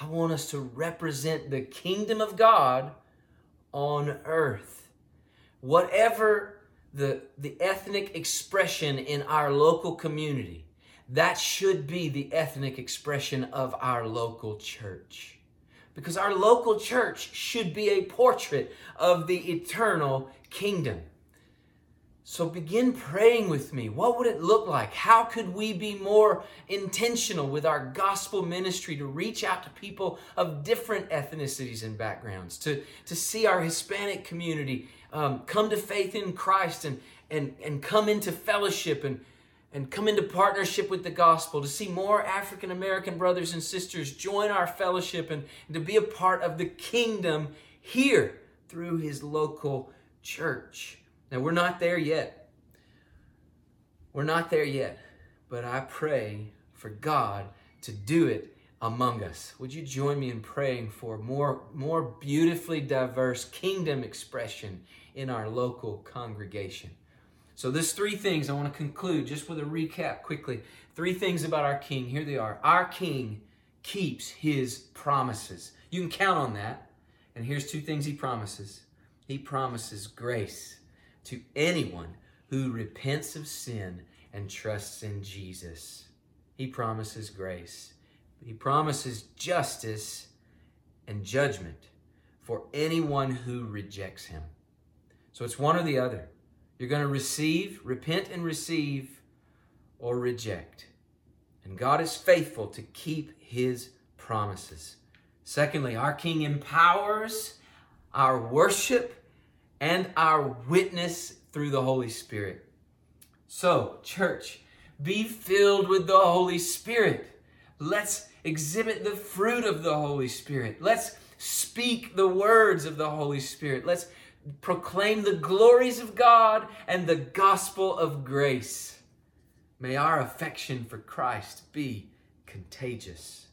I 0.00 0.06
want 0.06 0.32
us 0.32 0.50
to 0.52 0.60
represent 0.60 1.50
the 1.50 1.60
kingdom 1.60 2.22
of 2.22 2.36
God 2.36 2.92
on 3.70 4.16
earth. 4.24 4.88
Whatever 5.60 6.53
the, 6.94 7.22
the 7.36 7.60
ethnic 7.60 8.14
expression 8.14 8.98
in 8.98 9.22
our 9.22 9.50
local 9.50 9.96
community. 9.96 10.64
That 11.08 11.34
should 11.34 11.86
be 11.86 12.08
the 12.08 12.32
ethnic 12.32 12.78
expression 12.78 13.44
of 13.44 13.74
our 13.80 14.06
local 14.06 14.56
church. 14.56 15.38
Because 15.94 16.16
our 16.16 16.34
local 16.34 16.78
church 16.78 17.34
should 17.34 17.74
be 17.74 17.90
a 17.90 18.04
portrait 18.04 18.72
of 18.96 19.26
the 19.26 19.52
eternal 19.52 20.30
kingdom. 20.50 21.00
So 22.26 22.48
begin 22.48 22.94
praying 22.94 23.50
with 23.50 23.74
me. 23.74 23.90
What 23.90 24.16
would 24.16 24.26
it 24.26 24.42
look 24.42 24.66
like? 24.66 24.94
How 24.94 25.24
could 25.24 25.52
we 25.52 25.74
be 25.74 25.94
more 25.96 26.42
intentional 26.68 27.46
with 27.46 27.66
our 27.66 27.84
gospel 27.84 28.42
ministry 28.42 28.96
to 28.96 29.04
reach 29.04 29.44
out 29.44 29.62
to 29.64 29.70
people 29.70 30.18
of 30.34 30.64
different 30.64 31.10
ethnicities 31.10 31.84
and 31.84 31.98
backgrounds, 31.98 32.56
to, 32.60 32.82
to 33.04 33.14
see 33.14 33.44
our 33.44 33.60
Hispanic 33.60 34.24
community 34.24 34.88
um, 35.12 35.40
come 35.40 35.68
to 35.68 35.76
faith 35.76 36.14
in 36.14 36.32
Christ 36.32 36.86
and, 36.86 36.98
and, 37.30 37.54
and 37.62 37.82
come 37.82 38.08
into 38.08 38.32
fellowship 38.32 39.04
and, 39.04 39.20
and 39.74 39.90
come 39.90 40.08
into 40.08 40.22
partnership 40.22 40.88
with 40.88 41.04
the 41.04 41.10
gospel, 41.10 41.60
to 41.60 41.68
see 41.68 41.88
more 41.88 42.24
African 42.24 42.70
American 42.70 43.18
brothers 43.18 43.52
and 43.52 43.62
sisters 43.62 44.10
join 44.14 44.50
our 44.50 44.66
fellowship 44.66 45.30
and, 45.30 45.44
and 45.68 45.74
to 45.74 45.80
be 45.80 45.96
a 45.96 46.02
part 46.02 46.42
of 46.42 46.56
the 46.56 46.64
kingdom 46.64 47.48
here 47.82 48.40
through 48.68 48.96
his 48.96 49.22
local 49.22 49.92
church. 50.22 51.00
Now, 51.30 51.40
we're 51.40 51.52
not 51.52 51.80
there 51.80 51.98
yet. 51.98 52.48
We're 54.12 54.24
not 54.24 54.50
there 54.50 54.64
yet. 54.64 54.98
But 55.48 55.64
I 55.64 55.80
pray 55.80 56.52
for 56.72 56.90
God 56.90 57.46
to 57.82 57.92
do 57.92 58.26
it 58.26 58.56
among 58.80 59.22
us. 59.22 59.54
Would 59.58 59.72
you 59.72 59.82
join 59.82 60.20
me 60.20 60.30
in 60.30 60.40
praying 60.40 60.90
for 60.90 61.18
more, 61.18 61.62
more 61.72 62.02
beautifully 62.02 62.80
diverse 62.80 63.46
kingdom 63.46 64.04
expression 64.04 64.82
in 65.14 65.30
our 65.30 65.48
local 65.48 65.98
congregation? 65.98 66.90
So, 67.56 67.70
there's 67.70 67.92
three 67.92 68.16
things 68.16 68.50
I 68.50 68.52
want 68.52 68.72
to 68.72 68.76
conclude 68.76 69.26
just 69.26 69.48
with 69.48 69.58
a 69.58 69.62
recap 69.62 70.22
quickly. 70.22 70.60
Three 70.94 71.14
things 71.14 71.44
about 71.44 71.64
our 71.64 71.78
King. 71.78 72.08
Here 72.08 72.24
they 72.24 72.36
are. 72.36 72.58
Our 72.62 72.84
King 72.84 73.40
keeps 73.82 74.28
his 74.28 74.78
promises. 74.94 75.72
You 75.90 76.00
can 76.00 76.10
count 76.10 76.38
on 76.38 76.54
that. 76.54 76.90
And 77.36 77.44
here's 77.44 77.70
two 77.70 77.80
things 77.80 78.04
he 78.04 78.12
promises 78.12 78.82
He 79.26 79.38
promises 79.38 80.06
grace 80.06 80.73
to 81.24 81.40
anyone 81.56 82.14
who 82.48 82.70
repents 82.70 83.36
of 83.36 83.46
sin 83.46 84.02
and 84.32 84.48
trusts 84.50 85.02
in 85.02 85.22
Jesus. 85.22 86.08
He 86.56 86.66
promises 86.66 87.30
grace. 87.30 87.94
He 88.44 88.52
promises 88.52 89.22
justice 89.36 90.28
and 91.06 91.24
judgment 91.24 91.88
for 92.42 92.64
anyone 92.74 93.30
who 93.30 93.64
rejects 93.64 94.26
him. 94.26 94.42
So 95.32 95.44
it's 95.44 95.58
one 95.58 95.76
or 95.76 95.82
the 95.82 95.98
other. 95.98 96.28
You're 96.78 96.88
going 96.88 97.02
to 97.02 97.08
receive, 97.08 97.80
repent 97.84 98.28
and 98.30 98.44
receive, 98.44 99.22
or 99.98 100.18
reject. 100.18 100.86
And 101.64 101.78
God 101.78 102.00
is 102.00 102.16
faithful 102.16 102.66
to 102.68 102.82
keep 102.82 103.32
his 103.40 103.90
promises. 104.16 104.96
Secondly, 105.44 105.96
our 105.96 106.12
King 106.12 106.42
empowers 106.42 107.54
our 108.12 108.38
worship 108.38 109.23
and 109.80 110.10
our 110.16 110.56
witness 110.68 111.34
through 111.52 111.70
the 111.70 111.82
Holy 111.82 112.08
Spirit. 112.08 112.64
So, 113.46 113.98
church, 114.02 114.60
be 115.02 115.24
filled 115.24 115.88
with 115.88 116.06
the 116.06 116.18
Holy 116.18 116.58
Spirit. 116.58 117.40
Let's 117.78 118.28
exhibit 118.44 119.04
the 119.04 119.16
fruit 119.16 119.64
of 119.64 119.82
the 119.82 119.94
Holy 119.94 120.28
Spirit. 120.28 120.80
Let's 120.80 121.16
speak 121.38 122.16
the 122.16 122.28
words 122.28 122.84
of 122.84 122.96
the 122.96 123.10
Holy 123.10 123.40
Spirit. 123.40 123.86
Let's 123.86 124.06
proclaim 124.60 125.22
the 125.22 125.34
glories 125.34 126.00
of 126.00 126.14
God 126.14 126.66
and 126.86 127.06
the 127.06 127.16
gospel 127.16 127.96
of 127.98 128.24
grace. 128.24 128.98
May 129.80 129.96
our 129.96 130.20
affection 130.20 130.84
for 130.84 130.98
Christ 130.98 131.72
be 131.72 132.08
contagious. 132.46 133.48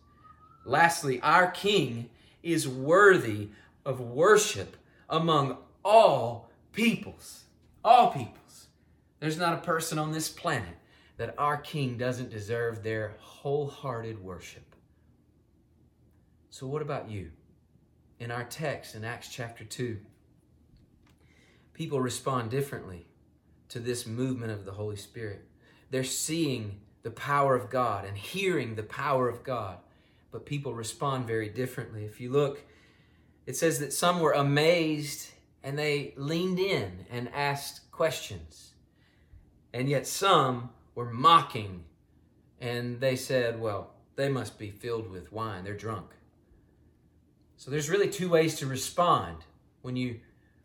Lastly, 0.66 1.20
our 1.22 1.50
King 1.52 2.10
is 2.44 2.68
worthy 2.68 3.50
of 3.86 4.00
worship 4.00 4.78
among 5.10 5.58
all 5.84 6.50
peoples. 6.72 7.46
All 7.84 8.12
peoples. 8.12 8.68
There's 9.20 9.38
not 9.38 9.54
a 9.54 9.62
person 9.62 10.00
on 10.00 10.12
this 10.12 10.30
planet 10.30 10.78
that 11.18 11.36
our 11.38 11.58
King 11.58 11.98
doesn't 11.98 12.32
deserve 12.32 12.82
their 12.82 13.16
wholehearted 13.20 14.24
worship. 14.24 14.76
So, 16.50 16.68
what 16.68 16.82
about 16.82 17.10
you? 17.10 17.32
In 18.20 18.32
our 18.32 18.44
text 18.44 18.96
in 18.96 19.04
Acts 19.04 19.30
chapter 19.30 19.64
2, 19.64 19.98
people 21.74 22.02
respond 22.02 22.52
differently 22.52 23.08
to 23.70 23.80
this 23.80 24.06
movement 24.06 24.52
of 24.52 24.66
the 24.66 24.74
Holy 24.74 24.96
Spirit. 24.96 25.46
They're 25.90 26.04
seeing 26.04 26.82
the 27.04 27.12
power 27.12 27.56
of 27.56 27.70
God 27.70 28.06
and 28.06 28.18
hearing 28.18 28.76
the 28.76 28.84
power 28.84 29.28
of 29.28 29.44
God, 29.44 29.78
but 30.32 30.46
people 30.46 30.74
respond 30.74 31.26
very 31.26 31.50
differently. 31.50 32.06
If 32.06 32.22
you 32.22 32.32
look, 32.32 32.64
it 33.46 33.56
says 33.56 33.80
that 33.80 33.94
some 33.94 34.20
were 34.20 34.34
amazed 34.34 35.31
and 35.64 35.78
they 35.78 36.14
leaned 36.18 36.60
in 36.60 37.06
and 37.10 37.30
asked 37.34 37.92
questions. 37.92 38.72
And 39.74 39.90
yet 39.90 40.08
some 40.08 40.70
were 40.96 41.12
mocking 41.12 41.84
and 42.60 43.00
they 43.00 43.16
said, 43.16 43.60
well, 43.60 43.92
they 44.16 44.30
must 44.30 44.60
be 44.60 44.70
filled 44.70 45.10
with 45.10 45.32
wine. 45.32 45.64
They're 45.64 45.74
drunk. 45.76 46.12
So 47.58 47.72
there's 47.72 47.90
really 47.90 48.10
two 48.10 48.30
ways 48.30 48.56
to 48.56 48.66
respond 48.66 49.38
when 49.82 49.96
you 49.96 50.20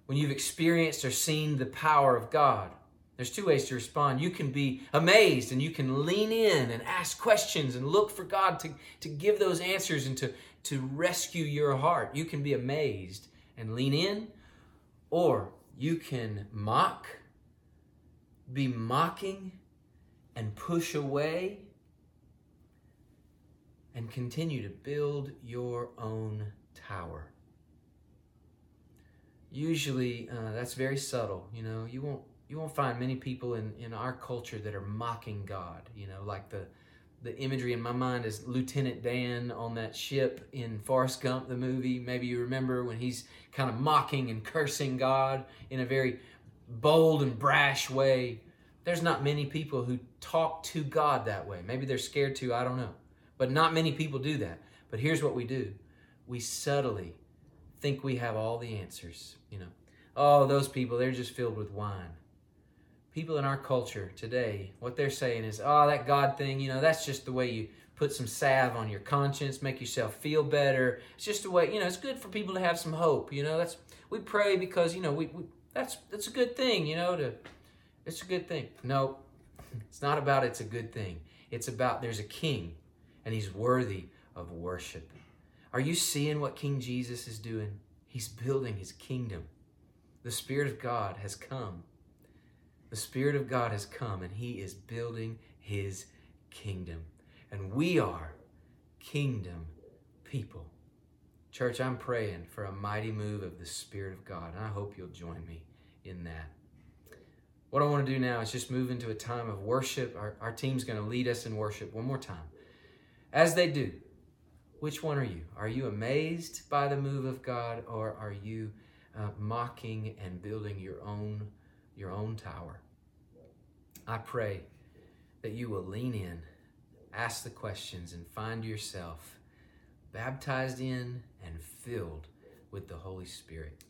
when 0.07 0.17
you've 0.17 0.31
experienced 0.31 1.05
or 1.05 1.11
seen 1.11 1.59
the 1.59 1.67
power 1.67 2.17
of 2.17 2.31
God. 2.31 2.71
There's 3.17 3.31
two 3.31 3.47
ways 3.47 3.65
to 3.67 3.75
respond. 3.75 4.21
You 4.21 4.31
can 4.31 4.53
be 4.53 4.83
amazed 4.93 5.51
and 5.51 5.61
you 5.61 5.71
can 5.71 6.07
lean 6.07 6.31
in 6.31 6.71
and 6.71 6.83
ask 6.85 7.19
questions 7.19 7.75
and 7.75 7.89
look 7.89 8.11
for 8.11 8.25
God 8.25 8.61
to, 8.61 8.71
to 9.01 9.09
give 9.09 9.39
those 9.39 9.61
answers 9.61 10.07
and 10.07 10.17
to, 10.19 10.33
to 10.65 10.81
rescue 10.95 11.45
your 11.45 11.77
heart. 11.77 12.15
You 12.15 12.25
can 12.25 12.43
be 12.43 12.53
amazed 12.53 13.27
and 13.57 13.75
lean 13.75 13.95
in, 13.95 14.29
or 15.11 15.53
you 15.79 15.97
can 15.97 16.47
mock, 16.53 17.07
be 18.53 18.69
mocking, 18.69 19.53
and 20.35 20.55
push 20.55 20.95
away 20.95 21.59
and 23.95 24.11
continue 24.11 24.63
to 24.63 24.69
build 24.69 25.33
your 25.43 25.89
own 25.99 26.53
tower. 26.75 27.27
Usually, 29.51 30.29
uh, 30.31 30.53
that's 30.53 30.75
very 30.75 30.99
subtle. 30.99 31.49
You 31.55 31.63
know, 31.63 31.87
you 31.91 32.03
won't 32.03 32.21
you 32.49 32.59
won't 32.59 32.75
find 32.75 33.01
many 33.01 33.17
people 33.17 33.55
in, 33.55 33.73
in 33.79 33.93
our 33.93 34.13
culture 34.13 34.59
that 34.59 34.75
are 34.75 34.83
mocking 34.83 35.45
God. 35.47 35.89
You 35.97 36.07
know, 36.07 36.23
like 36.25 36.51
the 36.51 36.67
the 37.27 37.37
imagery 37.39 37.72
in 37.72 37.83
my 37.83 37.93
mind 37.93 38.24
is 38.24 38.47
Lieutenant 38.47 39.03
Dan 39.03 39.51
on 39.51 39.74
that 39.74 39.95
ship 39.95 40.49
in 40.53 40.79
Forrest 40.79 41.20
Gump, 41.20 41.49
the 41.49 41.57
movie. 41.57 41.99
Maybe 41.99 42.27
you 42.27 42.41
remember 42.41 42.85
when 42.85 42.99
he's 42.99 43.24
kind 43.53 43.68
of 43.68 43.79
mocking 43.81 44.31
and 44.31 44.45
cursing 44.45 44.97
God 44.97 45.45
in 45.68 45.81
a 45.81 45.85
very 45.85 46.20
bold 46.68 47.22
and 47.22 47.39
brash 47.39 47.91
way. 47.91 48.41
There's 48.85 49.03
not 49.03 49.24
many 49.24 49.45
people 49.47 49.85
who 49.85 49.99
talk 50.20 50.62
to 50.64 50.85
God 50.85 51.27
that 51.27 51.47
way. 51.47 51.61
Maybe 51.66 51.85
they're 51.85 51.99
scared 51.99 52.37
to, 52.37 52.55
I 52.55 52.62
don't 52.62 52.77
know. 52.77 52.95
But 53.39 53.51
not 53.51 53.74
many 53.74 53.93
people 53.93 54.20
do 54.20 54.39
that. 54.39 54.61
But 54.91 55.01
here's 55.01 55.22
what 55.22 55.35
we 55.35 55.45
do 55.45 55.74
we 56.27 56.41
subtly 56.41 57.14
think 57.81 58.03
we 58.03 58.16
have 58.16 58.37
all 58.37 58.59
the 58.59 58.79
answers. 58.79 59.37
You 59.51 59.59
know, 59.59 59.72
oh, 60.16 60.47
those 60.47 60.68
people, 60.68 60.97
they're 60.97 61.12
just 61.12 61.33
filled 61.33 61.57
with 61.57 61.70
wine 61.72 62.14
people 63.17 63.39
in 63.39 63.47
our 63.47 63.57
culture 63.57 64.12
today, 64.14 64.71
what 64.79 64.95
they're 64.95 65.09
saying 65.09 65.43
is, 65.43 65.59
oh, 65.64 65.87
that 65.87 66.07
God 66.07 66.37
thing, 66.37 66.61
you 66.61 66.69
know, 66.69 66.83
that's 66.83 67.07
just 67.07 67.25
the 67.25 67.33
way 67.33 67.51
you 67.51 67.67
put 67.95 68.12
some 68.12 68.27
salve 68.27 68.77
on 68.77 68.91
your 68.91 69.01
conscience, 69.01 69.62
make 69.62 69.81
yourself 69.81 70.17
feel 70.17 70.43
better. 70.43 71.01
It's 71.14 71.25
just 71.25 71.47
a 71.47 71.51
way, 71.51 71.73
you 71.73 71.81
know, 71.81 71.87
it's 71.87 71.97
good 71.97 72.19
for 72.19 72.29
people 72.29 72.53
to 72.57 72.61
have 72.61 72.79
some 72.79 72.93
hope. 72.93 73.33
You 73.33 73.43
know, 73.43 73.57
that's 73.57 73.79
we 74.11 74.19
pray 74.19 74.59
because 74.59 74.95
you 74.95 75.01
know 75.01 75.12
we, 75.12 75.29
we 75.29 75.45
that's 75.73 75.97
that's 76.11 76.27
a 76.27 76.31
good 76.31 76.59
thing. 76.59 76.87
You 76.87 76.97
know, 76.97 77.17
to 77.17 77.33
it's 78.05 78.21
a 78.21 78.27
good 78.27 78.47
thing. 78.47 78.69
No, 78.83 79.17
it's 79.89 80.03
not 80.03 80.19
about 80.19 80.45
it's 80.45 80.61
a 80.61 80.64
good 80.64 80.93
thing. 80.93 81.21
It's 81.51 81.69
about 81.69 82.03
there's 82.03 82.19
a 82.19 82.23
king, 82.23 82.75
and 83.25 83.33
he's 83.33 83.53
worthy 83.55 84.09
of 84.37 84.53
worship. 84.53 85.11
Are 85.73 85.81
you 85.81 85.95
seeing 85.95 86.39
what 86.39 86.55
King 86.55 86.81
Jesus 86.81 87.27
is 87.27 87.39
doing? 87.39 87.81
He's 88.09 88.29
building 88.29 88.77
his 88.77 88.93
kingdom. 88.93 89.45
The 90.23 90.31
Spirit 90.31 90.69
of 90.69 90.79
God 90.79 91.17
has 91.23 91.35
come 91.35 91.85
the 92.91 92.97
Spirit 92.97 93.37
of 93.37 93.49
God 93.49 93.72
has 93.72 93.87
come 93.87 94.22
and 94.22 94.32
He 94.32 94.53
is 94.61 94.74
building 94.74 95.39
His 95.59 96.07
kingdom. 96.51 97.05
And 97.51 97.72
we 97.72 97.99
are 97.99 98.32
kingdom 99.01 99.66
people. 100.24 100.66
Church, 101.51 101.80
I'm 101.80 101.97
praying 101.97 102.45
for 102.45 102.64
a 102.64 102.72
mighty 102.72 103.12
move 103.12 103.43
of 103.43 103.59
the 103.59 103.66
Spirit 103.66 104.12
of 104.12 104.24
God, 104.24 104.55
and 104.55 104.64
I 104.64 104.68
hope 104.68 104.95
you'll 104.97 105.09
join 105.09 105.47
me 105.47 105.62
in 106.05 106.24
that. 106.24 106.51
What 107.70 107.82
I 107.82 107.87
want 107.87 108.07
to 108.07 108.12
do 108.12 108.18
now 108.18 108.41
is 108.41 108.53
just 108.53 108.70
move 108.70 108.91
into 108.91 109.11
a 109.11 109.14
time 109.14 109.49
of 109.49 109.62
worship. 109.62 110.16
Our, 110.16 110.34
our 110.41 110.53
team's 110.53 110.84
going 110.84 110.99
to 110.99 111.05
lead 111.05 111.28
us 111.28 111.47
in 111.47 111.57
worship 111.57 111.93
one 111.95 112.05
more 112.05 112.18
time. 112.18 112.45
As 113.32 113.55
they 113.55 113.70
do, 113.70 113.93
which 114.80 115.03
one 115.03 115.18
are 115.18 115.24
you? 115.24 115.43
Are 115.57 115.68
you 115.68 115.87
amazed 115.87 116.68
by 116.68 116.89
the 116.89 116.97
move 116.97 117.24
of 117.24 117.43
God, 117.43 117.84
or 117.89 118.14
are 118.20 118.34
you 118.43 118.70
uh, 119.18 119.30
mocking 119.39 120.14
and 120.22 120.43
building 120.43 120.78
your 120.78 121.03
own 121.03 121.47
your 121.97 122.13
own 122.13 122.37
tower. 122.37 122.81
I 124.07 124.19
pray 124.19 124.61
that 125.43 125.53
you 125.53 125.69
will 125.69 125.85
lean 125.85 126.15
in, 126.15 126.43
ask 127.13 127.43
the 127.43 127.51
questions, 127.51 128.13
and 128.13 128.27
find 128.27 128.65
yourself 128.65 129.39
baptized 130.13 130.81
in 130.81 131.23
and 131.45 131.61
filled 131.61 132.29
with 132.71 132.89
the 132.89 132.97
Holy 132.97 133.27
Spirit. 133.27 133.83